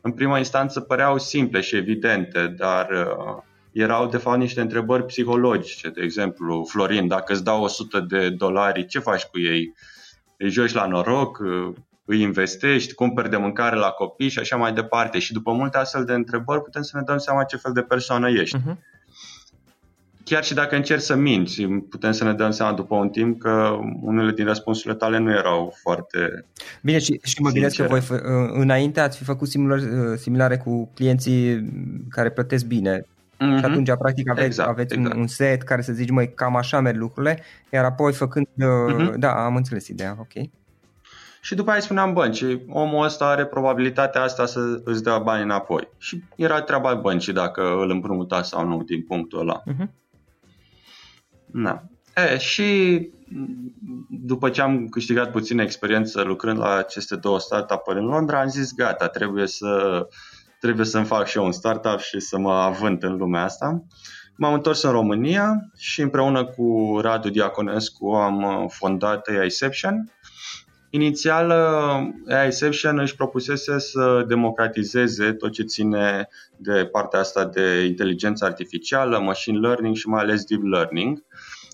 în 0.00 0.12
prima 0.12 0.38
instanță 0.38 0.80
păreau 0.80 1.18
simple 1.18 1.60
și 1.60 1.76
evidente, 1.76 2.46
dar 2.46 2.90
uh, 2.90 3.42
erau 3.80 4.08
de 4.08 4.16
fapt 4.16 4.38
niște 4.38 4.60
întrebări 4.60 5.04
psihologice. 5.04 5.88
De 5.88 6.02
exemplu, 6.02 6.66
Florin, 6.68 7.08
dacă 7.08 7.32
îți 7.32 7.44
dau 7.44 7.62
100 7.62 8.00
de 8.00 8.30
dolari, 8.30 8.86
ce 8.86 8.98
faci 8.98 9.24
cu 9.24 9.38
ei? 9.38 9.74
Îi 10.36 10.50
joci 10.50 10.72
la 10.72 10.86
noroc, 10.86 11.38
îi 12.04 12.20
investești, 12.20 12.94
cumperi 12.94 13.30
de 13.30 13.36
mâncare 13.36 13.76
la 13.76 13.88
copii 13.88 14.28
și 14.28 14.38
așa 14.38 14.56
mai 14.56 14.72
departe. 14.72 15.18
Și 15.18 15.32
după 15.32 15.52
multe 15.52 15.78
astfel 15.78 16.04
de 16.04 16.12
întrebări 16.12 16.62
putem 16.62 16.82
să 16.82 16.96
ne 16.96 17.02
dăm 17.02 17.18
seama 17.18 17.44
ce 17.44 17.56
fel 17.56 17.72
de 17.72 17.80
persoană 17.80 18.30
ești. 18.30 18.58
Uh-huh. 18.58 18.76
Chiar 20.24 20.44
și 20.44 20.54
dacă 20.54 20.76
încerci 20.76 21.02
să 21.02 21.14
minți, 21.14 21.62
putem 21.62 22.12
să 22.12 22.24
ne 22.24 22.32
dăm 22.32 22.50
seama 22.50 22.72
după 22.72 22.94
un 22.94 23.08
timp 23.08 23.40
că 23.40 23.78
unele 24.00 24.32
din 24.32 24.44
răspunsurile 24.44 24.94
tale 24.94 25.18
nu 25.18 25.30
erau 25.30 25.74
foarte 25.82 26.44
Bine, 26.82 26.98
și, 26.98 27.20
și 27.22 27.42
mă 27.42 27.50
gândesc 27.50 27.76
că 27.76 27.86
voi 27.88 28.00
înainte 28.52 29.00
ați 29.00 29.18
fi 29.18 29.24
făcut 29.24 29.48
similare, 29.48 30.16
similare 30.16 30.56
cu 30.56 30.90
clienții 30.94 31.68
care 32.08 32.30
plătesc 32.30 32.64
bine 32.64 33.06
Mm-hmm. 33.36 33.58
Și 33.58 33.64
atunci, 33.64 33.90
practic, 33.98 34.30
aveți, 34.30 34.46
exact, 34.46 34.68
aveți 34.68 34.94
exact. 34.94 35.14
Un, 35.14 35.20
un 35.20 35.26
set 35.26 35.62
care 35.62 35.82
să 35.82 35.92
zici, 35.92 36.10
măi, 36.10 36.34
cam 36.34 36.56
așa 36.56 36.80
merg 36.80 36.98
lucrurile, 36.98 37.42
iar 37.72 37.84
apoi 37.84 38.12
făcând... 38.12 38.46
Mm-hmm. 38.46 39.14
Da, 39.16 39.44
am 39.44 39.56
înțeles 39.56 39.88
ideea, 39.88 40.16
ok. 40.18 40.48
Și 41.40 41.54
după 41.54 41.70
aia 41.70 41.80
spuneam 41.80 42.12
băncii, 42.12 42.64
omul 42.68 43.04
ăsta 43.04 43.26
are 43.26 43.44
probabilitatea 43.44 44.22
asta 44.22 44.46
să 44.46 44.80
îți 44.84 45.02
dea 45.02 45.18
bani 45.18 45.42
înapoi. 45.42 45.88
Și 45.98 46.22
era 46.36 46.62
treaba 46.62 46.94
băncii 46.94 47.32
dacă 47.32 47.62
îl 47.62 47.90
împrumuta 47.90 48.42
sau 48.42 48.66
nu 48.66 48.82
din 48.82 49.02
punctul 49.02 49.40
ăla. 49.40 49.62
Mm-hmm. 49.62 49.88
Da. 51.46 51.82
E, 52.14 52.38
și 52.38 53.00
după 54.10 54.50
ce 54.50 54.60
am 54.60 54.88
câștigat 54.88 55.30
puțină 55.30 55.62
experiență 55.62 56.22
lucrând 56.22 56.58
la 56.58 56.76
aceste 56.76 57.16
două 57.16 57.38
startup-uri 57.38 57.98
în 57.98 58.04
Londra, 58.04 58.40
am 58.40 58.48
zis 58.48 58.74
gata, 58.74 59.08
trebuie 59.08 59.46
să 59.46 60.06
trebuie 60.60 60.86
să-mi 60.86 61.04
fac 61.04 61.26
și 61.26 61.36
eu 61.36 61.44
un 61.44 61.52
startup 61.52 61.98
și 61.98 62.20
să 62.20 62.38
mă 62.38 62.52
avânt 62.52 63.02
în 63.02 63.16
lumea 63.16 63.42
asta. 63.42 63.84
M-am 64.36 64.52
întors 64.52 64.82
în 64.82 64.90
România 64.90 65.70
și 65.78 66.00
împreună 66.00 66.44
cu 66.44 66.98
Radu 67.00 67.28
Diaconescu 67.28 68.06
am 68.06 68.42
uh, 68.42 68.64
fondat 68.68 69.26
AIception. 69.26 70.12
Inițial, 70.90 71.48
uh, 71.48 72.34
AIception 72.34 72.98
își 72.98 73.16
propusese 73.16 73.78
să 73.78 74.24
democratizeze 74.28 75.32
tot 75.32 75.52
ce 75.52 75.62
ține 75.62 76.28
de 76.56 76.88
partea 76.92 77.20
asta 77.20 77.44
de 77.44 77.84
inteligență 77.84 78.44
artificială, 78.44 79.18
machine 79.18 79.58
learning 79.58 79.96
și 79.96 80.08
mai 80.08 80.22
ales 80.22 80.44
deep 80.44 80.62
learning. 80.62 81.24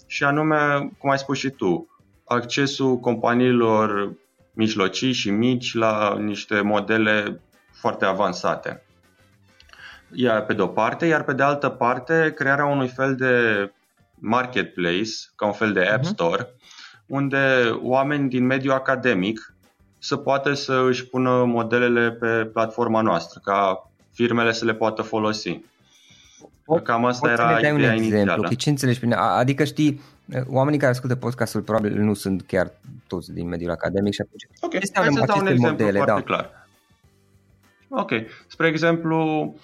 Și 0.06 0.24
anume, 0.24 0.90
cum 0.98 1.10
ai 1.10 1.18
spus 1.18 1.38
și 1.38 1.50
tu, 1.50 1.86
accesul 2.24 2.98
companiilor 2.98 4.14
mijlocii 4.54 5.12
și 5.12 5.30
mici 5.30 5.74
la 5.74 6.18
niște 6.18 6.60
modele 6.60 7.40
foarte 7.82 8.04
avansate. 8.04 8.82
Iar 10.12 10.44
pe 10.44 10.54
de 10.54 10.62
o 10.62 10.66
parte, 10.66 11.06
iar 11.06 11.22
pe 11.24 11.32
de 11.32 11.42
altă 11.42 11.68
parte, 11.68 12.32
crearea 12.36 12.64
unui 12.64 12.88
fel 12.88 13.14
de 13.14 13.34
marketplace, 14.14 15.10
ca 15.36 15.46
un 15.46 15.52
fel 15.52 15.72
de 15.72 15.84
app 15.84 16.02
mhm. 16.02 16.12
store, 16.12 16.44
uh-huh. 16.44 17.06
unde 17.06 17.38
oameni 17.82 18.28
din 18.28 18.46
mediul 18.46 18.72
academic 18.72 19.54
să 19.98 20.16
poată 20.16 20.54
să 20.54 20.84
își 20.88 21.06
pună 21.06 21.44
modelele 21.44 22.10
pe 22.10 22.44
platforma 22.44 23.00
noastră, 23.00 23.40
ca 23.44 23.90
firmele 24.12 24.52
să 24.52 24.64
le 24.64 24.74
poată 24.74 25.02
folosi. 25.02 25.60
Cam 26.82 27.04
asta 27.04 27.28
Poți 27.28 27.40
era 27.40 27.58
ideea 27.58 27.74
un 27.74 27.80
exemplu, 27.80 28.04
inițială. 28.04 28.54
Ce 28.54 28.70
înțelegi 28.70 28.98
prin 28.98 29.12
Adică 29.12 29.64
știi, 29.64 30.00
oamenii 30.46 30.78
care 30.78 30.90
ascultă 30.90 31.16
podcastul 31.16 31.60
probabil 31.60 32.00
nu 32.00 32.14
sunt 32.14 32.42
chiar 32.46 32.70
toți 33.06 33.32
din 33.32 33.48
mediul 33.48 33.70
academic 33.70 34.12
și 34.12 34.20
atunci 34.20 34.46
Ok, 34.60 34.72
hai 34.72 35.12
să 35.12 35.24
dau 35.26 35.40
un 35.40 35.46
exemplu 35.46 35.84
modele, 35.84 35.98
foarte 35.98 36.12
da. 36.12 36.20
clar. 36.20 36.61
Ok, 37.94 38.10
spre 38.46 38.68
exemplu, 38.68 39.54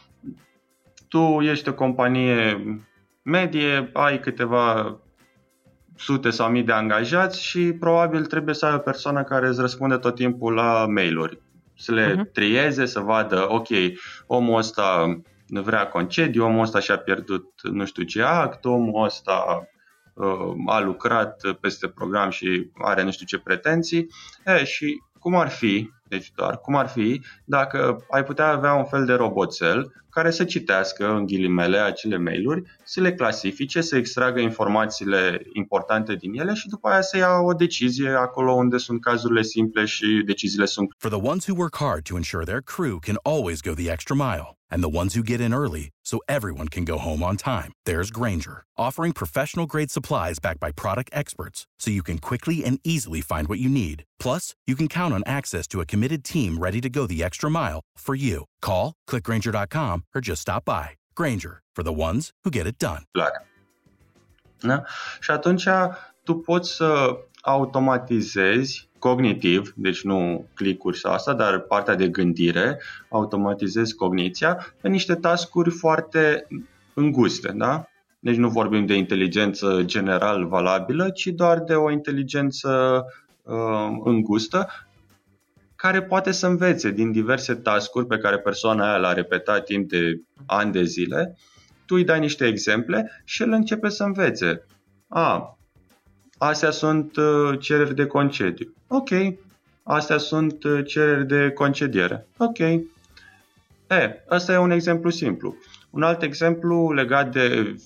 tu 1.08 1.40
ești 1.40 1.68
o 1.68 1.74
companie 1.74 2.60
medie, 3.22 3.90
ai 3.92 4.20
câteva 4.20 4.98
sute 5.96 6.30
sau 6.30 6.50
mii 6.50 6.62
de 6.62 6.72
angajați 6.72 7.42
și 7.44 7.72
probabil 7.72 8.26
trebuie 8.26 8.54
să 8.54 8.66
ai 8.66 8.74
o 8.74 8.78
persoană 8.78 9.24
care 9.24 9.48
îți 9.48 9.60
răspunde 9.60 9.96
tot 9.96 10.14
timpul 10.14 10.54
la 10.54 10.86
mail-uri. 10.86 11.40
Să 11.76 11.92
le 11.92 12.14
uh-huh. 12.14 12.32
trieze, 12.32 12.86
să 12.86 13.00
vadă, 13.00 13.52
ok, 13.52 13.68
omul 14.26 14.58
ăsta 14.58 15.18
vrea 15.46 15.86
concediu, 15.86 16.44
omul 16.44 16.62
ăsta 16.62 16.80
și-a 16.80 16.98
pierdut 16.98 17.44
nu 17.62 17.84
știu 17.84 18.02
ce 18.02 18.22
act, 18.22 18.64
omul 18.64 19.04
ăsta 19.04 19.68
uh, 20.14 20.52
a 20.66 20.80
lucrat 20.80 21.40
peste 21.60 21.88
program 21.88 22.30
și 22.30 22.70
are 22.74 23.02
nu 23.02 23.10
știu 23.10 23.26
ce 23.26 23.38
pretenții. 23.38 24.06
E, 24.44 24.64
și 24.64 25.02
cum 25.18 25.34
ar 25.34 25.48
fi, 25.48 25.90
deci 26.08 26.32
doar. 26.34 26.58
Cum 26.58 26.76
ar 26.76 26.88
fi 26.88 27.22
dacă 27.44 28.04
ai 28.10 28.24
putea 28.24 28.46
avea 28.46 28.74
un 28.74 28.84
fel 28.84 29.04
de 29.04 29.14
roboțel 29.14 29.92
care 30.10 30.30
să 30.30 30.44
citească 30.44 31.10
în 31.10 31.26
ghilimele 31.26 31.78
acele 31.78 32.16
mail-uri, 32.18 32.62
să 32.84 33.00
le 33.00 33.14
clasifice, 33.14 33.80
să 33.80 33.96
extragă 33.96 34.40
informațiile 34.40 35.42
importante 35.52 36.14
din 36.14 36.40
ele 36.40 36.54
și 36.54 36.68
după 36.68 36.88
aia 36.88 37.00
să 37.00 37.16
ia 37.16 37.38
o 37.38 37.52
decizie 37.52 38.08
acolo 38.08 38.52
unde 38.52 38.76
sunt 38.76 39.00
cazurile 39.00 39.42
simple 39.42 39.84
și 39.84 40.22
deciziile 40.26 40.64
sunt. 40.64 40.88
For 40.98 41.10
the 41.10 41.28
ones 41.28 41.46
who 41.46 41.56
work 41.58 41.76
hard 41.76 42.02
to 42.02 42.16
ensure 42.16 42.44
their 42.44 42.62
crew 42.62 42.98
can 42.98 43.16
always 43.22 43.60
go 43.60 43.72
the 43.74 43.90
extra 43.90 44.14
mile 44.14 44.56
and 44.70 44.82
the 44.82 44.96
ones 45.00 45.14
who 45.14 45.22
get 45.22 45.40
in 45.40 45.52
early 45.54 45.90
so 46.04 46.18
everyone 46.26 46.68
can 46.68 46.84
go 46.84 46.98
home 46.98 47.22
on 47.22 47.36
time, 47.36 47.72
there's 47.84 48.10
Granger, 48.10 48.64
offering 48.76 49.12
professional 49.12 49.66
grade 49.66 49.90
supplies 49.90 50.38
backed 50.38 50.60
by 50.60 50.70
product 50.72 51.10
experts 51.12 51.66
so 51.78 51.90
you 51.90 52.02
can 52.02 52.18
quickly 52.18 52.64
and 52.64 52.80
easily 52.82 53.20
find 53.20 53.48
what 53.48 53.58
you 53.58 53.68
need. 53.68 54.04
Plus, 54.18 54.54
you 54.66 54.74
can 54.74 54.88
count 54.88 55.14
on 55.14 55.22
access 55.26 55.66
to 55.68 55.80
a 55.80 55.86
committed 55.86 56.24
team 56.24 56.58
ready 56.58 56.80
to 56.80 56.90
go 56.90 57.06
the 57.06 57.22
extra 57.22 57.50
mile 57.50 57.80
for 57.96 58.14
you. 58.14 58.44
Call, 58.60 58.92
clickgranger.com 59.10 60.04
or 60.14 60.20
just 60.20 60.40
stop 60.40 60.64
by. 60.64 60.96
Granger, 61.14 61.62
for 61.72 61.82
the 61.82 61.92
ones 61.92 62.30
who 62.42 62.50
get 62.50 62.66
it 62.66 62.76
done. 62.76 63.02
Da? 64.60 64.82
Și 65.20 65.30
atunci 65.30 65.68
tu 66.24 66.34
poți 66.34 66.74
să 66.74 67.18
automatizezi 67.40 68.88
cognitiv, 68.98 69.72
deci 69.76 70.02
nu 70.02 70.46
clicuri 70.54 70.98
sau 70.98 71.12
asta, 71.12 71.34
dar 71.34 71.58
partea 71.58 71.94
de 71.94 72.08
gândire, 72.08 72.80
automatizezi 73.08 73.94
cogniția 73.94 74.74
pe 74.80 74.88
niște 74.88 75.14
tascuri 75.14 75.70
foarte 75.70 76.46
înguste, 76.94 77.52
da? 77.52 77.88
Deci 78.18 78.36
nu 78.36 78.48
vorbim 78.48 78.86
de 78.86 78.94
inteligență 78.94 79.82
general 79.84 80.46
valabilă, 80.46 81.10
ci 81.10 81.26
doar 81.26 81.60
de 81.60 81.74
o 81.74 81.90
inteligență 81.90 83.04
uh, 83.42 83.98
îngustă 84.04 84.68
care 85.82 86.02
poate 86.02 86.32
să 86.32 86.46
învețe 86.46 86.90
din 86.90 87.12
diverse 87.12 87.54
tascuri 87.54 88.06
pe 88.06 88.18
care 88.18 88.38
persoana 88.38 88.88
aia 88.88 88.96
l-a 88.96 89.12
repetat 89.12 89.64
timp 89.64 89.88
de 89.88 90.20
ani 90.46 90.72
de 90.72 90.82
zile, 90.82 91.36
tu 91.86 91.94
îi 91.94 92.04
dai 92.04 92.18
niște 92.18 92.46
exemple 92.46 93.22
și 93.24 93.42
el 93.42 93.52
începe 93.52 93.88
să 93.88 94.04
învețe. 94.04 94.66
A, 95.08 95.58
astea 96.38 96.70
sunt 96.70 97.16
uh, 97.16 97.58
cereri 97.60 97.94
de 97.94 98.06
concediu. 98.06 98.74
Ok. 98.88 99.08
Astea 99.82 100.18
sunt 100.18 100.64
uh, 100.64 100.86
cereri 100.86 101.26
de 101.26 101.50
concediere. 101.50 102.26
Ok. 102.36 102.58
E, 102.58 104.24
asta 104.28 104.52
e 104.52 104.56
un 104.56 104.70
exemplu 104.70 105.10
simplu. 105.10 105.56
Un 105.90 106.02
alt 106.02 106.22
exemplu 106.22 106.92
legat 106.92 107.32
de 107.32 107.76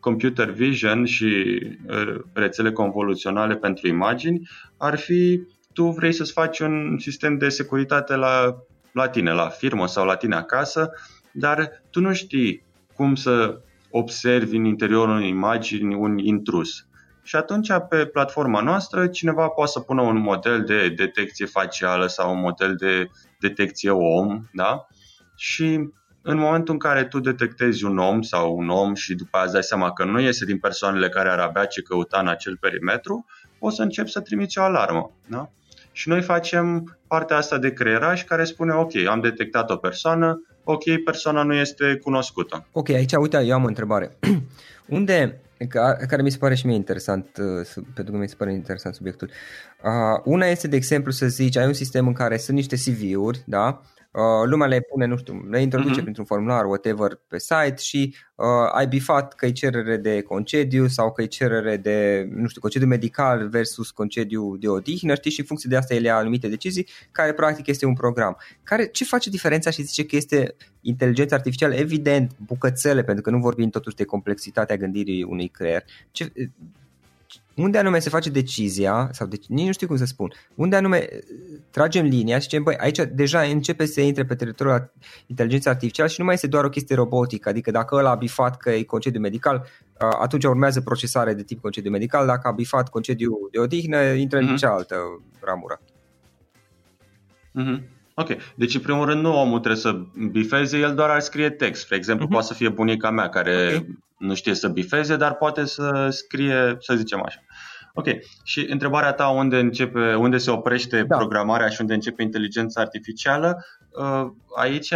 computer 0.00 0.50
vision 0.50 1.04
și 1.04 1.60
uh, 1.88 2.20
rețele 2.32 2.72
convoluționale 2.72 3.56
pentru 3.56 3.88
imagini 3.88 4.48
ar 4.76 4.98
fi 4.98 5.40
tu 5.72 5.90
vrei 5.90 6.12
să-ți 6.12 6.32
faci 6.32 6.58
un 6.58 6.98
sistem 6.98 7.38
de 7.38 7.48
securitate 7.48 8.14
la, 8.14 8.56
la 8.92 9.08
tine, 9.08 9.32
la 9.32 9.48
firmă 9.48 9.86
sau 9.86 10.04
la 10.04 10.16
tine 10.16 10.34
acasă, 10.34 10.90
dar 11.32 11.82
tu 11.90 12.00
nu 12.00 12.12
știi 12.12 12.64
cum 12.94 13.14
să 13.14 13.60
observi 13.90 14.56
în 14.56 14.64
interiorul 14.64 15.14
unei 15.14 15.28
imagini 15.28 15.94
un 15.94 16.18
intrus. 16.18 16.86
Și 17.22 17.36
atunci, 17.36 17.68
pe 17.88 18.06
platforma 18.06 18.60
noastră, 18.60 19.06
cineva 19.06 19.48
poate 19.48 19.70
să 19.70 19.80
pună 19.80 20.02
un 20.02 20.18
model 20.18 20.64
de 20.64 20.88
detecție 20.88 21.46
facială 21.46 22.06
sau 22.06 22.32
un 22.32 22.40
model 22.40 22.74
de 22.76 23.10
detecție 23.38 23.90
om, 23.90 24.44
da? 24.52 24.86
Și 25.36 25.64
în 26.22 26.38
momentul 26.38 26.72
în 26.72 26.78
care 26.78 27.04
tu 27.04 27.20
detectezi 27.20 27.84
un 27.84 27.98
om 27.98 28.22
sau 28.22 28.56
un 28.56 28.68
om 28.68 28.94
și 28.94 29.14
după 29.14 29.36
aia 29.36 29.44
îți 29.44 29.52
dai 29.52 29.62
seama 29.62 29.92
că 29.92 30.04
nu 30.04 30.20
iese 30.20 30.44
din 30.44 30.58
persoanele 30.58 31.08
care 31.08 31.28
ar 31.28 31.38
avea 31.38 31.64
ce 31.64 31.82
căuta 31.82 32.18
în 32.18 32.28
acel 32.28 32.56
perimetru, 32.56 33.26
o 33.58 33.70
să 33.70 33.82
începi 33.82 34.10
să 34.10 34.20
trimiți 34.20 34.58
o 34.58 34.62
alarmă. 34.62 35.10
Da? 35.26 35.50
Și 35.92 36.08
noi 36.08 36.22
facem 36.22 36.98
partea 37.06 37.36
asta 37.36 37.58
de 37.58 37.72
creieraj 37.72 38.24
care 38.24 38.44
spune, 38.44 38.72
ok, 38.72 38.92
am 39.08 39.20
detectat 39.20 39.70
o 39.70 39.76
persoană, 39.76 40.42
ok, 40.64 40.84
persoana 41.04 41.42
nu 41.42 41.54
este 41.54 41.98
cunoscută. 42.02 42.66
Ok, 42.72 42.88
aici, 42.88 43.12
uite, 43.12 43.42
eu 43.44 43.54
am 43.54 43.64
o 43.64 43.66
întrebare. 43.66 44.16
Unde, 44.86 45.40
care 46.08 46.22
mi 46.22 46.30
se 46.30 46.38
pare 46.38 46.54
și 46.54 46.66
mie 46.66 46.74
interesant, 46.74 47.26
uh, 47.38 47.84
pentru 47.94 48.12
că 48.12 48.18
mi 48.20 48.28
se 48.28 48.34
pare 48.38 48.52
interesant 48.52 48.94
subiectul. 48.94 49.30
Uh, 49.84 50.20
una 50.24 50.46
este, 50.46 50.68
de 50.68 50.76
exemplu, 50.76 51.10
să 51.10 51.26
zici, 51.26 51.56
ai 51.56 51.66
un 51.66 51.72
sistem 51.72 52.06
în 52.06 52.12
care 52.12 52.36
sunt 52.36 52.56
niște 52.56 52.76
CV-uri, 52.76 53.42
da? 53.46 53.82
Uh, 54.12 54.48
lumea 54.48 54.66
le 54.66 54.80
pune, 54.80 55.06
nu 55.06 55.16
știu, 55.16 55.46
le 55.50 55.60
introduce 55.60 55.98
uh-huh. 55.98 56.02
printr-un 56.02 56.24
formular, 56.24 56.64
whatever, 56.64 57.20
pe 57.28 57.38
site 57.38 57.74
și 57.78 58.14
uh, 58.34 58.46
ai 58.72 58.86
bifat 58.86 59.34
că 59.34 59.46
e 59.46 59.52
cerere 59.52 59.96
de 59.96 60.22
concediu 60.22 60.86
sau 60.86 61.12
că 61.12 61.22
e 61.22 61.26
cerere 61.26 61.76
de, 61.76 62.28
nu 62.30 62.48
știu, 62.48 62.60
concediu 62.60 62.88
medical 62.88 63.48
versus 63.48 63.90
concediu 63.90 64.56
de 64.56 64.68
odihnă, 64.68 65.14
știi, 65.14 65.30
și 65.30 65.40
în 65.40 65.46
funcție 65.46 65.68
de 65.70 65.76
asta 65.76 65.94
ele 65.94 66.06
ia 66.06 66.16
anumite 66.16 66.48
decizii, 66.48 66.88
care 67.10 67.32
practic 67.32 67.66
este 67.66 67.86
un 67.86 67.94
program. 67.94 68.36
Care, 68.62 68.86
ce 68.86 69.04
face 69.04 69.30
diferența 69.30 69.70
și 69.70 69.82
zice 69.82 70.06
că 70.06 70.16
este 70.16 70.54
inteligența 70.80 71.36
artificială? 71.36 71.74
Evident, 71.74 72.32
bucățele, 72.46 73.02
pentru 73.02 73.22
că 73.22 73.30
nu 73.30 73.38
vorbim 73.38 73.70
totuși 73.70 73.96
de 73.96 74.04
complexitatea 74.04 74.76
gândirii 74.76 75.22
unui 75.22 75.48
creier. 75.48 75.84
Ce, 76.10 76.32
unde 77.56 77.78
anume 77.78 77.98
se 77.98 78.08
face 78.08 78.30
decizia, 78.30 79.08
sau 79.12 79.26
de, 79.26 79.36
nici 79.48 79.66
nu 79.66 79.72
știu 79.72 79.86
cum 79.86 79.96
să 79.96 80.04
spun, 80.04 80.32
unde 80.54 80.76
anume 80.76 81.08
uh, 81.12 81.18
tragem 81.70 82.04
linia 82.04 82.36
și 82.36 82.42
zicem, 82.42 82.62
băi, 82.62 82.76
aici 82.76 82.98
deja 83.12 83.40
începe 83.40 83.84
să 83.84 84.00
intre 84.00 84.24
pe 84.24 84.34
teritoriul 84.34 84.92
inteligenței 85.26 85.72
artificiale 85.72 86.08
și 86.08 86.18
nu 86.18 86.24
mai 86.24 86.34
este 86.34 86.46
doar 86.46 86.64
o 86.64 86.68
chestie 86.68 86.96
robotică, 86.96 87.48
adică 87.48 87.70
dacă 87.70 87.94
ăla 87.94 88.10
a 88.10 88.14
bifat 88.14 88.56
că 88.56 88.70
e 88.70 88.82
concediu 88.82 89.20
medical, 89.20 89.56
uh, 89.56 90.08
atunci 90.20 90.44
urmează 90.44 90.80
procesare 90.80 91.34
de 91.34 91.42
tip 91.42 91.60
concediu 91.60 91.90
medical, 91.90 92.26
dacă 92.26 92.48
a 92.48 92.52
bifat 92.52 92.88
concediu 92.88 93.48
de 93.50 93.58
odihnă, 93.58 94.02
intră 94.02 94.38
mm-hmm. 94.38 94.42
în 94.42 94.46
mhm. 94.46 94.56
cealaltă 94.56 94.96
ramură. 95.40 95.80
Mm-hmm. 97.60 98.01
Ok, 98.22 98.36
deci 98.54 98.74
în 98.74 98.80
primul 98.80 99.06
rând 99.06 99.22
nu 99.22 99.40
omul 99.40 99.58
trebuie 99.58 99.80
să 99.80 100.00
bifeze, 100.30 100.78
el 100.78 100.94
doar 100.94 101.10
ar 101.10 101.20
scrie 101.20 101.50
text. 101.50 101.88
De 101.88 101.94
exemplu, 101.94 102.26
mm-hmm. 102.26 102.30
poate 102.30 102.46
să 102.46 102.54
fie 102.54 102.68
bunica 102.68 103.10
mea 103.10 103.28
care 103.28 103.66
okay. 103.66 103.98
nu 104.18 104.34
știe 104.34 104.54
să 104.54 104.68
bifeze, 104.68 105.16
dar 105.16 105.34
poate 105.34 105.64
să 105.64 106.08
scrie, 106.10 106.76
să 106.78 106.94
zicem 106.94 107.22
așa. 107.24 107.42
Ok, 107.94 108.06
și 108.44 108.66
întrebarea 108.70 109.12
ta 109.12 109.28
unde 109.28 109.58
începe, 109.58 110.14
unde 110.14 110.38
se 110.38 110.50
oprește 110.50 111.02
da. 111.02 111.16
programarea 111.16 111.68
și 111.68 111.80
unde 111.80 111.94
începe 111.94 112.22
inteligența 112.22 112.80
artificială, 112.80 113.64
uh, 113.90 114.26
aici 114.56 114.94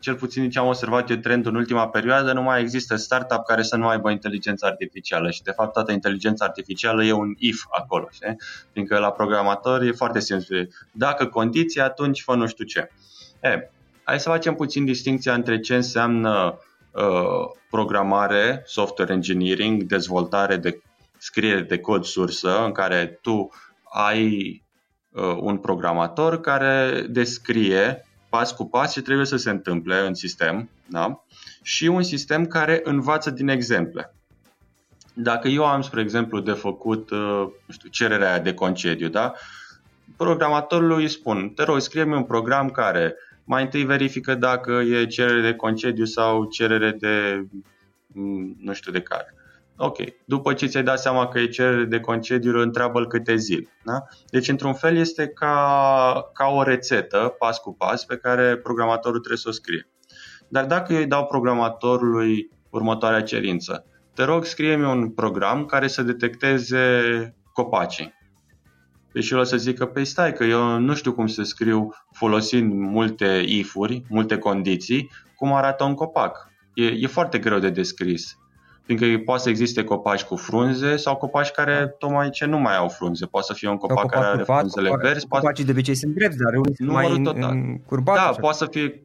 cel 0.00 0.14
puțin 0.14 0.50
ce 0.50 0.58
am 0.58 0.66
observat 0.66 1.10
eu 1.10 1.16
trendul 1.16 1.52
în 1.52 1.58
ultima 1.58 1.88
perioadă, 1.88 2.32
nu 2.32 2.42
mai 2.42 2.60
există 2.60 2.96
startup 2.96 3.44
care 3.44 3.62
să 3.62 3.76
nu 3.76 3.88
aibă 3.88 4.10
inteligență 4.10 4.66
artificială 4.66 5.30
și 5.30 5.42
de 5.42 5.50
fapt 5.50 5.72
toată 5.72 5.92
inteligența 5.92 6.44
artificială 6.44 7.04
e 7.04 7.12
un 7.12 7.34
if 7.38 7.64
acolo, 7.70 8.08
știi? 8.10 8.36
Fiindcă 8.72 8.98
la 8.98 9.10
programator 9.10 9.82
e 9.82 9.92
foarte 9.92 10.20
simplu. 10.20 10.56
Dacă 10.92 11.26
condiții, 11.26 11.80
atunci 11.80 12.22
fă 12.22 12.34
nu 12.34 12.46
știu 12.46 12.64
ce. 12.64 12.90
E, 13.40 13.70
hai 14.02 14.20
să 14.20 14.28
facem 14.28 14.54
puțin 14.54 14.84
distinția 14.84 15.34
între 15.34 15.60
ce 15.60 15.74
înseamnă 15.74 16.58
uh, 16.92 17.02
programare, 17.70 18.62
software 18.66 19.12
engineering, 19.12 19.82
dezvoltare 19.82 20.56
de 20.56 20.82
scriere 21.18 21.60
de 21.60 21.78
cod 21.78 22.04
sursă 22.04 22.64
în 22.64 22.72
care 22.72 23.18
tu 23.22 23.50
ai 23.92 24.62
uh, 25.10 25.36
un 25.40 25.58
programator 25.58 26.40
care 26.40 27.06
descrie 27.08 28.06
pas 28.32 28.52
cu 28.52 28.64
pas 28.66 28.92
ce 28.92 29.02
trebuie 29.02 29.26
să 29.26 29.36
se 29.36 29.50
întâmple 29.50 30.06
în 30.06 30.14
sistem 30.14 30.70
da? 30.86 31.24
și 31.62 31.86
un 31.86 32.02
sistem 32.02 32.46
care 32.46 32.80
învață 32.84 33.30
din 33.30 33.48
exemple. 33.48 34.14
dacă 35.14 35.48
eu 35.48 35.64
am, 35.64 35.82
spre 35.82 36.00
exemplu, 36.00 36.40
de 36.40 36.52
făcut 36.52 37.10
uh, 37.10 37.18
nu 37.66 37.72
știu, 37.72 37.88
cererea 37.88 38.40
de 38.40 38.54
concediu, 38.54 39.08
da? 39.08 39.32
programatorului 40.16 41.02
îi 41.02 41.08
spun, 41.08 41.48
te 41.48 41.62
rog, 41.62 41.80
scrie-mi 41.80 42.14
un 42.14 42.24
program 42.24 42.70
care 42.70 43.14
mai 43.44 43.62
întâi 43.62 43.84
verifică 43.84 44.34
dacă 44.34 44.72
e 44.72 45.06
cerere 45.06 45.40
de 45.40 45.54
concediu 45.54 46.04
sau 46.04 46.44
cerere 46.44 46.90
de 46.90 47.46
mm, 48.06 48.56
nu 48.60 48.72
știu 48.72 48.92
de 48.92 49.00
care. 49.00 49.34
Ok, 49.84 49.98
după 50.24 50.52
ce 50.52 50.66
ți-ai 50.66 50.82
dat 50.82 51.00
seama 51.00 51.28
că 51.28 51.38
e 51.38 51.46
cerere 51.46 51.84
de 51.84 52.00
concediu, 52.00 52.58
întreabă-l 52.58 53.06
câte 53.06 53.36
zile. 53.36 53.68
Da? 53.84 54.02
Deci, 54.30 54.48
într-un 54.48 54.74
fel, 54.74 54.96
este 54.96 55.28
ca, 55.28 56.30
ca 56.32 56.46
o 56.46 56.62
rețetă, 56.62 57.34
pas 57.38 57.58
cu 57.58 57.74
pas, 57.74 58.04
pe 58.04 58.16
care 58.16 58.56
programatorul 58.56 59.18
trebuie 59.18 59.38
să 59.38 59.48
o 59.48 59.52
scrie. 59.52 59.88
Dar 60.48 60.66
dacă 60.66 60.92
eu 60.92 60.98
îi 60.98 61.06
dau 61.06 61.26
programatorului 61.26 62.50
următoarea 62.70 63.22
cerință, 63.22 63.84
te 64.14 64.24
rog, 64.24 64.44
scrie-mi 64.44 64.84
un 64.84 65.10
program 65.10 65.64
care 65.64 65.86
să 65.86 66.02
detecteze 66.02 67.34
copacii. 67.52 68.14
Deci 69.12 69.30
el 69.30 69.38
o 69.38 69.42
să 69.42 69.56
zică, 69.56 69.86
păi 69.86 70.04
stai 70.04 70.32
că 70.32 70.44
eu 70.44 70.78
nu 70.78 70.94
știu 70.94 71.12
cum 71.12 71.26
să 71.26 71.42
scriu 71.42 71.94
folosind 72.12 72.72
multe 72.72 73.42
if-uri, 73.46 74.02
multe 74.08 74.38
condiții, 74.38 75.10
cum 75.36 75.52
arată 75.52 75.84
un 75.84 75.94
copac. 75.94 76.48
E, 76.74 76.84
e 76.84 77.06
foarte 77.06 77.38
greu 77.38 77.58
de 77.58 77.70
descris. 77.70 78.36
Fiindcă 78.84 79.22
poate 79.24 79.42
să 79.42 79.48
existe 79.48 79.84
copaci 79.84 80.22
cu 80.22 80.36
frunze 80.36 80.96
sau 80.96 81.16
copaci 81.16 81.50
care 81.50 81.78
da. 81.78 81.86
tocmai 81.86 82.30
ce 82.30 82.44
nu 82.44 82.58
mai 82.58 82.76
au 82.76 82.88
frunze. 82.88 83.26
Poate 83.26 83.46
să 83.46 83.52
fie 83.52 83.68
un 83.68 83.76
copac, 83.76 83.96
copac 83.96 84.10
care 84.10 84.26
are 84.26 84.36
curvat, 84.36 84.58
frunzele 84.58 84.88
copac, 84.88 85.04
verzi. 85.04 85.26
Copacii 85.26 85.64
de 85.64 85.70
obicei 85.70 85.94
sunt 85.94 86.14
drepți, 86.14 86.38
dar 86.38 86.54
unii 86.54 86.74
sunt 86.74 86.88
mai 86.88 87.20
total. 87.22 87.50
în, 87.50 87.78
curbat. 87.86 88.16
Da, 88.16 88.22
așa. 88.28 88.40
poate 88.40 88.56
să 88.56 88.66
fie... 88.70 89.02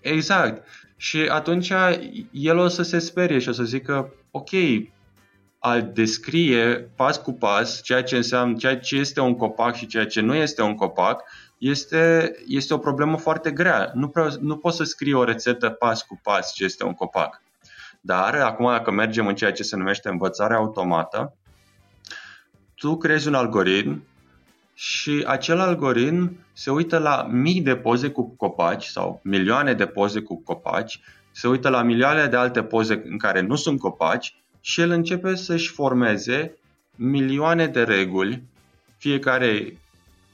Exact. 0.00 0.66
Și 0.96 1.18
atunci 1.28 1.72
el 2.30 2.58
o 2.58 2.68
să 2.68 2.82
se 2.82 2.98
sperie 2.98 3.38
și 3.38 3.48
o 3.48 3.52
să 3.52 3.62
zică, 3.62 4.12
ok, 4.30 4.50
a 5.58 5.80
descrie 5.80 6.90
pas 6.96 7.16
cu 7.16 7.32
pas 7.32 7.82
ceea 7.82 8.02
ce 8.02 8.16
înseamnă, 8.16 8.56
ceea 8.56 8.78
ce 8.78 8.96
este 8.96 9.20
un 9.20 9.36
copac 9.36 9.74
și 9.74 9.86
ceea 9.86 10.06
ce 10.06 10.20
nu 10.20 10.34
este 10.34 10.62
un 10.62 10.74
copac, 10.74 11.22
este, 11.58 12.34
este 12.46 12.74
o 12.74 12.78
problemă 12.78 13.16
foarte 13.16 13.50
grea. 13.50 13.90
Nu, 13.94 14.08
prea, 14.08 14.28
nu 14.40 14.56
poți 14.56 14.76
să 14.76 14.84
scrii 14.84 15.12
o 15.12 15.24
rețetă 15.24 15.70
pas 15.70 16.02
cu 16.02 16.20
pas 16.22 16.52
ce 16.52 16.64
este 16.64 16.84
un 16.84 16.92
copac. 16.92 17.42
Dar 18.06 18.34
acum 18.34 18.66
dacă 18.66 18.90
mergem 18.90 19.26
în 19.26 19.34
ceea 19.34 19.52
ce 19.52 19.62
se 19.62 19.76
numește 19.76 20.08
învățare 20.08 20.54
automată, 20.54 21.36
tu 22.74 22.96
creezi 22.96 23.28
un 23.28 23.34
algoritm 23.34 24.04
și 24.74 25.24
acel 25.26 25.60
algoritm 25.60 26.46
se 26.52 26.70
uită 26.70 26.98
la 26.98 27.28
mii 27.30 27.60
de 27.60 27.76
poze 27.76 28.10
cu 28.10 28.36
copaci 28.36 28.84
sau 28.84 29.20
milioane 29.22 29.74
de 29.74 29.86
poze 29.86 30.20
cu 30.20 30.42
copaci, 30.42 31.00
se 31.30 31.48
uită 31.48 31.68
la 31.68 31.82
milioane 31.82 32.26
de 32.26 32.36
alte 32.36 32.62
poze 32.62 33.02
în 33.04 33.18
care 33.18 33.40
nu 33.40 33.56
sunt 33.56 33.78
copaci 33.78 34.36
și 34.60 34.80
el 34.80 34.90
începe 34.90 35.34
să-și 35.34 35.70
formeze 35.70 36.58
milioane 36.94 37.66
de 37.66 37.82
reguli, 37.82 38.42
fiecare 38.96 39.78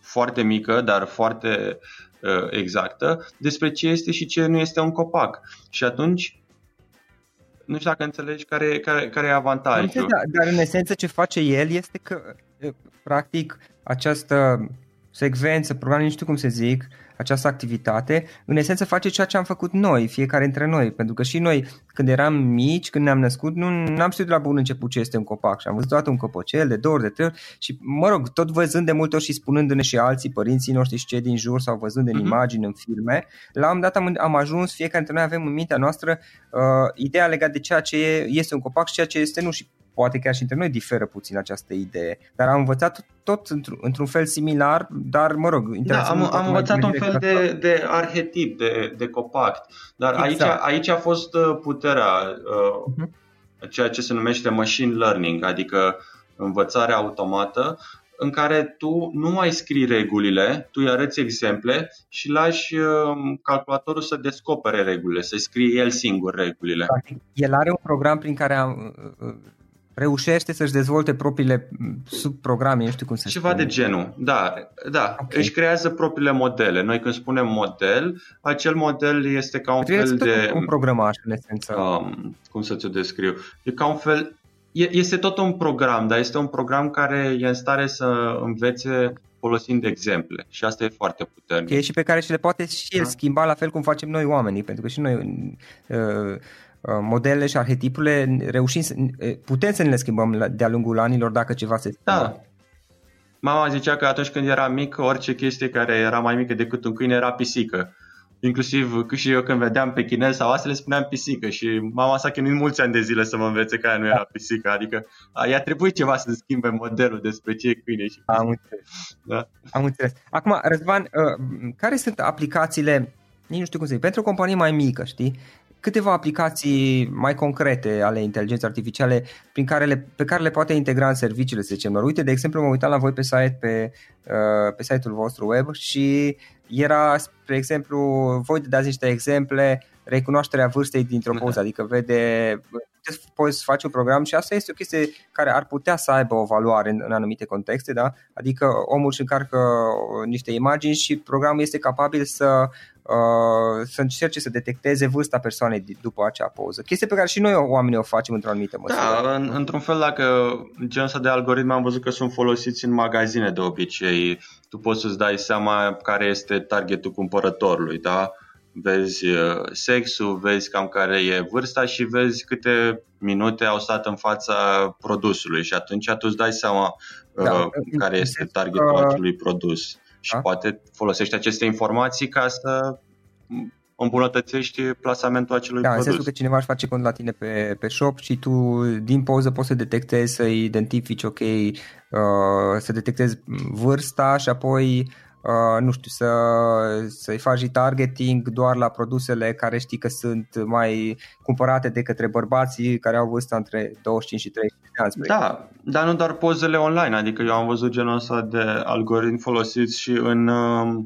foarte 0.01 0.43
mică, 0.43 0.81
dar 0.81 1.07
foarte 1.07 1.79
uh, 2.21 2.47
exactă, 2.51 3.27
despre 3.37 3.71
ce 3.71 3.89
este 3.89 4.11
și 4.11 4.27
ce 4.27 4.47
nu 4.47 4.59
este 4.59 4.81
un 4.81 4.93
copac. 4.93 5.41
Și 5.71 5.85
atunci, 5.85 6.40
nu 7.71 7.77
știu 7.77 7.91
dacă 7.91 8.05
înțelegi 8.05 8.45
care, 8.45 8.79
care, 8.79 9.09
care 9.09 9.27
e 9.27 9.33
avantajul. 9.33 9.91
Da, 9.95 10.21
dar 10.27 10.47
în 10.47 10.59
esență 10.59 10.95
ce 10.95 11.07
face 11.07 11.41
el 11.41 11.71
este 11.71 11.99
că, 12.03 12.23
practic, 13.03 13.59
această 13.83 14.69
secvență, 15.11 15.75
probabil 15.75 16.05
nu 16.05 16.11
știu 16.11 16.27
cum 16.27 16.37
să 16.37 16.49
zic, 16.49 16.85
această 17.21 17.49
activitate, 17.49 18.25
în 18.45 18.57
esență 18.57 18.85
face 18.85 19.09
ceea 19.09 19.27
ce 19.27 19.37
am 19.37 19.45
făcut 19.45 19.73
noi, 19.73 20.09
fiecare 20.09 20.45
dintre 20.45 20.67
noi, 20.67 20.93
pentru 20.93 21.15
că 21.15 21.23
și 21.23 21.39
noi, 21.39 21.67
când 21.87 22.09
eram 22.09 22.35
mici, 22.35 22.91
când 22.91 23.05
ne-am 23.05 23.19
născut, 23.19 23.55
nu 23.55 23.67
am 24.03 24.11
știut 24.11 24.27
de 24.27 24.33
la 24.33 24.39
bun 24.39 24.57
început 24.57 24.91
ce 24.91 24.99
este 24.99 25.17
un 25.17 25.25
copac. 25.25 25.61
Și 25.61 25.69
am 25.69 25.75
văzut 25.75 25.89
toată 25.89 26.11
un 26.11 26.17
copocel 26.17 26.69
de 26.69 26.77
două 26.77 26.95
ori, 26.95 27.03
de 27.03 27.09
trei 27.09 27.27
ori. 27.27 27.41
Și, 27.59 27.79
mă 27.81 28.09
rog, 28.09 28.29
tot 28.29 28.51
văzând 28.51 28.87
de 28.87 28.93
multe 28.93 29.17
ori 29.17 29.25
și 29.25 29.33
spunându-ne 29.33 29.83
și 29.83 29.99
alții, 29.99 30.31
părinții 30.31 30.73
noștri 30.73 30.99
și 30.99 31.07
cei 31.07 31.21
din 31.21 31.37
jur 31.37 31.61
sau 31.61 31.77
văzând 31.77 32.09
în 32.09 32.17
uh-huh. 32.17 32.25
imagini, 32.25 32.65
în 32.65 32.73
filme, 32.73 33.27
la 33.53 33.73
un 33.73 33.81
dat 33.81 33.97
am, 33.97 34.17
am 34.21 34.37
ajuns, 34.37 34.75
fiecare 34.75 35.05
dintre 35.05 35.15
noi 35.15 35.25
avem 35.25 35.47
în 35.47 35.53
mintea 35.53 35.77
noastră 35.77 36.19
uh, 36.51 36.61
ideea 36.95 37.27
legată 37.27 37.53
de 37.53 37.59
ceea 37.59 37.81
ce 37.81 38.27
este 38.29 38.55
un 38.55 38.61
copac 38.61 38.87
și 38.87 38.95
ceea 38.95 39.07
ce 39.07 39.19
este 39.19 39.41
nu. 39.41 39.51
Și 39.51 39.69
poate 40.01 40.19
chiar 40.19 40.35
și 40.35 40.43
între 40.43 40.57
noi 40.57 40.69
diferă 40.69 41.07
puțin 41.07 41.37
această 41.37 41.75
idee, 41.75 42.19
dar 42.37 42.49
am 42.49 42.59
învățat 42.59 43.07
tot 43.23 43.49
într- 43.55 43.81
într-un 43.81 44.07
fel 44.07 44.27
similar, 44.27 44.89
dar 44.91 45.33
mă 45.33 45.49
rog, 45.49 45.77
da, 45.77 46.03
am, 46.03 46.29
am 46.33 46.47
învățat 46.47 46.83
un 46.83 46.93
fel 46.93 47.17
de, 47.19 47.53
de 47.61 47.85
arhetip, 47.87 48.59
de, 48.59 48.95
de 48.97 49.09
copact, 49.09 49.73
dar 49.97 50.25
exact. 50.25 50.51
aici, 50.51 50.61
aici 50.61 50.89
a 50.89 50.97
fost 50.97 51.35
uh, 51.35 51.59
puterea, 51.63 52.13
uh, 52.27 52.93
uh-huh. 52.93 53.69
ceea 53.71 53.89
ce 53.89 54.01
se 54.01 54.13
numește 54.13 54.49
machine 54.49 54.95
learning, 54.95 55.45
adică 55.45 55.97
învățarea 56.37 56.97
automată, 56.97 57.79
în 58.17 58.31
care 58.31 58.75
tu 58.79 59.11
nu 59.15 59.31
mai 59.31 59.51
scrii 59.51 59.87
regulile, 59.87 60.69
tu 60.71 60.81
îi 60.83 60.91
arăți 60.91 61.21
exemple 61.21 61.93
și 62.09 62.31
lași 62.31 62.77
uh, 62.77 62.87
calculatorul 63.43 64.03
să 64.03 64.17
descopere 64.17 64.83
regulile, 64.83 65.21
să 65.21 65.37
scrie 65.37 65.81
el 65.81 65.91
singur 65.91 66.35
regulile. 66.35 66.87
El 67.33 67.55
are 67.55 67.71
un 67.71 67.79
program 67.83 68.19
prin 68.19 68.35
care 68.35 68.55
am, 68.55 68.95
reușește 70.01 70.53
să-și 70.53 70.73
dezvolte 70.73 71.15
propriile 71.15 71.69
subprograme, 72.09 72.85
nu 72.85 72.91
știu 72.91 73.07
cum 73.07 73.17
să 73.17 73.29
Ceva 73.29 73.49
spune. 73.49 73.63
de 73.65 73.69
genul, 73.69 74.15
da, 74.17 74.55
da. 74.91 75.17
Okay. 75.21 75.41
Își 75.41 75.51
creează 75.51 75.91
propriile 75.91 76.31
modele. 76.31 76.83
Noi 76.83 77.01
când 77.01 77.15
spunem 77.15 77.47
model, 77.47 78.23
acel 78.41 78.75
model 78.75 79.35
este 79.35 79.61
ca 79.61 79.75
un 79.75 79.85
Trebuie 79.85 80.07
fel 80.07 80.17
de... 80.17 80.51
un 80.55 80.65
programaș, 80.65 81.17
în 81.25 81.33
esență. 81.33 81.75
Um, 81.75 82.37
cum 82.51 82.63
să 82.63 82.75
ți-o 82.75 82.89
descriu? 82.89 83.35
E 83.63 83.71
ca 83.71 83.87
un 83.87 83.97
fel... 83.97 84.35
Este 84.73 85.17
tot 85.17 85.39
un 85.39 85.53
program, 85.53 86.07
dar 86.07 86.19
este 86.19 86.39
un 86.39 86.47
program 86.47 86.91
care 86.91 87.37
e 87.41 87.47
în 87.47 87.55
stare 87.55 87.87
să 87.87 88.39
învețe 88.43 89.13
folosind 89.41 89.85
exemple 89.85 90.47
și 90.49 90.65
asta 90.65 90.85
e 90.85 90.89
foarte 90.89 91.25
puternic. 91.35 91.69
Okay, 91.69 91.83
și 91.83 91.93
pe 91.93 92.03
care 92.03 92.21
și 92.21 92.31
le 92.31 92.37
poate 92.37 92.67
și 92.67 92.97
el 92.97 93.03
da. 93.03 93.09
schimba 93.09 93.45
la 93.45 93.55
fel 93.55 93.71
cum 93.71 93.83
facem 93.83 94.09
noi 94.09 94.25
oamenii, 94.25 94.63
pentru 94.63 94.83
că 94.83 94.89
și 94.89 95.01
noi 95.01 95.15
uh, 95.15 95.97
Uh, 95.97 96.39
modelele 97.01 97.47
și 97.47 97.57
arhetipurile 97.57 98.39
reușim 98.51 98.81
să, 98.81 98.95
putem 99.45 99.73
să 99.73 99.83
ne 99.83 99.89
le 99.89 99.97
schimbăm 99.97 100.47
de-a 100.53 100.69
lungul 100.69 100.99
anilor 100.99 101.31
dacă 101.31 101.53
ceva 101.53 101.77
se 101.77 101.91
schimbă. 101.91 102.01
Da. 102.05 102.41
Mama 103.41 103.69
zicea 103.69 103.97
că 103.97 104.07
atunci 104.07 104.31
când 104.31 104.49
era 104.49 104.69
mic, 104.69 104.99
orice 104.99 105.35
chestie 105.35 105.69
care 105.69 105.97
era 105.97 106.19
mai 106.19 106.37
mică 106.37 106.55
decât 106.55 106.85
un 106.85 106.95
câine 106.95 107.15
era 107.15 107.33
pisică. 107.33 107.95
Inclusiv 108.43 109.07
că 109.07 109.15
și 109.15 109.31
eu 109.31 109.43
când 109.43 109.59
vedeam 109.59 109.93
pe 109.93 110.05
chinel 110.05 110.33
sau 110.33 110.51
astea 110.51 110.71
le 110.71 110.77
spuneam 110.77 111.07
pisică 111.09 111.49
și 111.49 111.79
mama 111.93 112.17
s-a 112.17 112.31
chinuit 112.31 112.55
mulți 112.55 112.81
ani 112.81 112.93
de 112.93 113.01
zile 113.01 113.25
să 113.25 113.37
mă 113.37 113.47
învețe 113.47 113.79
că 113.79 113.89
aia 113.89 113.99
nu 113.99 114.07
era 114.07 114.29
pisică, 114.33 114.71
adică 114.71 115.07
i-a 115.49 115.61
trebuit 115.61 115.95
ceva 115.95 116.17
să 116.17 116.33
schimbe 116.33 116.69
modelul 116.69 117.21
despre 117.23 117.55
ce 117.55 117.69
e 117.69 117.75
câine 117.75 118.03
și 118.03 118.09
pisică. 118.09 118.33
Am 118.33 118.49
înțeles. 118.49 118.89
Da. 119.23 119.49
Am 119.71 119.85
înțeles. 119.85 120.13
Acum, 120.31 120.59
Răzvan, 120.63 121.01
uh, 121.03 121.73
care 121.77 121.97
sunt 121.97 122.19
aplicațiile, 122.19 123.13
nici 123.47 123.59
nu 123.59 123.65
știu 123.65 123.79
cum 123.79 123.87
să 123.87 123.93
zic, 123.93 124.03
pentru 124.03 124.21
o 124.21 124.25
companie 124.25 124.55
mai 124.55 124.73
mică, 124.73 125.05
știi? 125.05 125.39
Câteva 125.81 126.13
aplicații 126.13 127.09
mai 127.13 127.35
concrete 127.35 128.01
ale 128.03 128.23
inteligenței 128.23 128.69
artificiale 128.69 129.25
prin 129.53 129.65
care 129.65 129.85
le, 129.85 130.07
pe 130.17 130.25
care 130.25 130.43
le 130.43 130.51
poate 130.51 130.73
integra 130.73 131.09
în 131.09 131.15
serviciile, 131.15 131.63
să 131.63 131.75
zicem. 131.75 131.95
Uite, 131.95 132.23
de 132.23 132.31
exemplu, 132.31 132.63
mă 132.63 132.69
uitam 132.69 132.91
la 132.91 132.97
voi 132.97 133.13
pe 133.13 133.23
site, 133.23 133.57
pe, 133.61 133.93
uh, 134.25 134.75
pe 134.77 134.83
site-ul 134.83 135.15
vostru 135.15 135.47
web 135.47 135.75
și 135.75 136.37
era, 136.67 137.17
spre 137.17 137.57
exemplu, 137.57 137.99
voi 138.47 138.61
dați 138.61 138.87
niște 138.87 139.07
exemple, 139.07 139.85
recunoașterea 140.05 140.67
vârstei 140.67 141.05
dintr-o 141.05 141.35
poză, 141.39 141.55
da. 141.55 141.61
adică 141.61 141.83
vede, 141.83 142.61
poți 143.35 143.65
face 143.65 143.87
un 143.87 143.93
program 143.93 144.25
și 144.25 144.35
asta 144.35 144.55
este 144.55 144.71
o 144.71 144.75
chestie 144.75 145.09
care 145.33 145.51
ar 145.51 145.67
putea 145.67 145.97
să 145.97 146.11
aibă 146.11 146.35
o 146.35 146.45
valoare 146.45 146.91
în, 146.91 147.03
în 147.05 147.13
anumite 147.13 147.45
contexte, 147.45 147.93
da? 147.93 148.13
adică 148.33 148.67
omul 148.87 149.07
își 149.07 149.21
încarcă 149.21 149.59
niște 150.27 150.51
imagini 150.53 150.95
și 150.95 151.19
programul 151.19 151.61
este 151.61 151.79
capabil 151.79 152.25
să 152.25 152.69
Uh, 153.11 153.87
să 153.87 154.01
încerce 154.01 154.41
să 154.41 154.51
detecteze 154.51 155.07
vârsta 155.07 155.39
persoanei 155.39 155.85
după 156.01 156.25
acea 156.27 156.47
poză. 156.47 156.83
Chestie 156.83 157.07
pe 157.07 157.15
care 157.15 157.27
și 157.27 157.41
noi 157.41 157.55
oamenii 157.55 157.99
o 157.99 158.03
facem 158.03 158.35
într-o 158.35 158.51
anumită 158.51 158.79
măsură. 158.81 159.01
Da, 159.23 159.35
în, 159.35 159.51
într-un 159.55 159.81
fel 159.81 159.99
dacă 159.99 160.25
genul 160.87 161.07
ăsta 161.07 161.19
de 161.19 161.29
algoritmi 161.29 161.73
am 161.73 161.83
văzut 161.83 162.03
că 162.03 162.11
sunt 162.11 162.33
folosiți 162.33 162.85
în 162.85 162.93
magazine 162.93 163.51
de 163.51 163.61
obicei. 163.61 164.41
Tu 164.69 164.79
poți 164.79 165.01
să-ți 165.01 165.19
dai 165.19 165.39
seama 165.39 165.97
care 166.03 166.25
este 166.25 166.59
targetul 166.59 167.11
cumpărătorului, 167.11 167.99
da? 167.99 168.33
Vezi 168.73 169.27
uh, 169.27 169.63
sexul, 169.73 170.39
vezi 170.39 170.71
cam 170.71 170.89
care 170.89 171.19
e 171.19 171.47
vârsta 171.51 171.85
și 171.85 172.05
vezi 172.05 172.45
câte 172.45 173.03
minute 173.19 173.65
au 173.65 173.79
stat 173.79 174.07
în 174.07 174.17
fața 174.17 174.55
produsului 175.01 175.63
și 175.63 175.75
atunci 175.75 176.11
tu 176.11 176.27
îți 176.27 176.37
dai 176.37 176.53
seama 176.53 176.95
da, 177.35 177.53
uh, 177.53 177.67
care 177.99 178.19
este 178.19 178.45
targetul 178.53 178.95
uh, 178.95 179.05
acelui 179.05 179.37
produs 179.37 179.81
și 180.21 180.33
da? 180.33 180.41
poate 180.41 180.81
folosești 180.93 181.35
aceste 181.35 181.65
informații 181.65 182.29
ca 182.29 182.49
să 182.49 182.99
îmbunătățești 183.97 184.83
plasamentul 184.83 185.57
acelui 185.57 185.83
da, 185.83 185.89
produs. 185.89 186.05
Da, 186.05 186.11
în 186.11 186.17
sensul 186.17 186.33
că 186.33 186.39
cineva 186.39 186.57
își 186.57 186.67
face 186.67 186.87
cont 186.87 187.03
la 187.03 187.13
tine 187.13 187.31
pe, 187.31 187.77
pe 187.79 187.89
shop 187.89 188.19
și 188.19 188.37
tu 188.37 188.85
din 189.03 189.23
poză 189.23 189.51
poți 189.51 189.69
să 189.69 189.75
detectezi, 189.75 190.35
să 190.35 190.43
identifici, 190.43 191.23
ok, 191.23 191.39
uh, 191.39 192.79
să 192.79 192.93
detectezi 192.93 193.39
vârsta 193.73 194.37
și 194.37 194.49
apoi 194.49 195.11
uh, 195.43 195.81
nu 195.81 195.91
știu, 195.91 196.11
să, 196.11 196.29
să-i 197.09 197.39
faci 197.39 197.69
targeting 197.71 198.49
doar 198.49 198.77
la 198.77 198.89
produsele 198.89 199.55
care 199.55 199.79
știi 199.79 199.99
că 199.99 200.09
sunt 200.09 200.65
mai 200.65 201.17
cumpărate 201.43 201.89
de 201.89 202.03
către 202.03 202.27
bărbații 202.27 202.99
care 202.99 203.17
au 203.17 203.29
vârstă 203.29 203.57
între 203.57 203.93
25 204.03 204.41
și 204.41 204.51
30 204.51 204.79
de 204.81 205.03
ani. 205.03 205.41
Da, 205.41 205.69
dar 205.85 206.07
nu 206.07 206.15
doar 206.15 206.33
pozele 206.33 206.77
online, 206.77 207.17
adică 207.17 207.43
eu 207.43 207.53
am 207.53 207.67
văzut 207.67 207.91
genul 207.91 208.15
ăsta 208.15 208.43
de 208.43 208.63
algoritmi 208.85 209.39
folosiți 209.39 210.01
și 210.01 210.11
în 210.11 210.49
uh, 210.49 211.05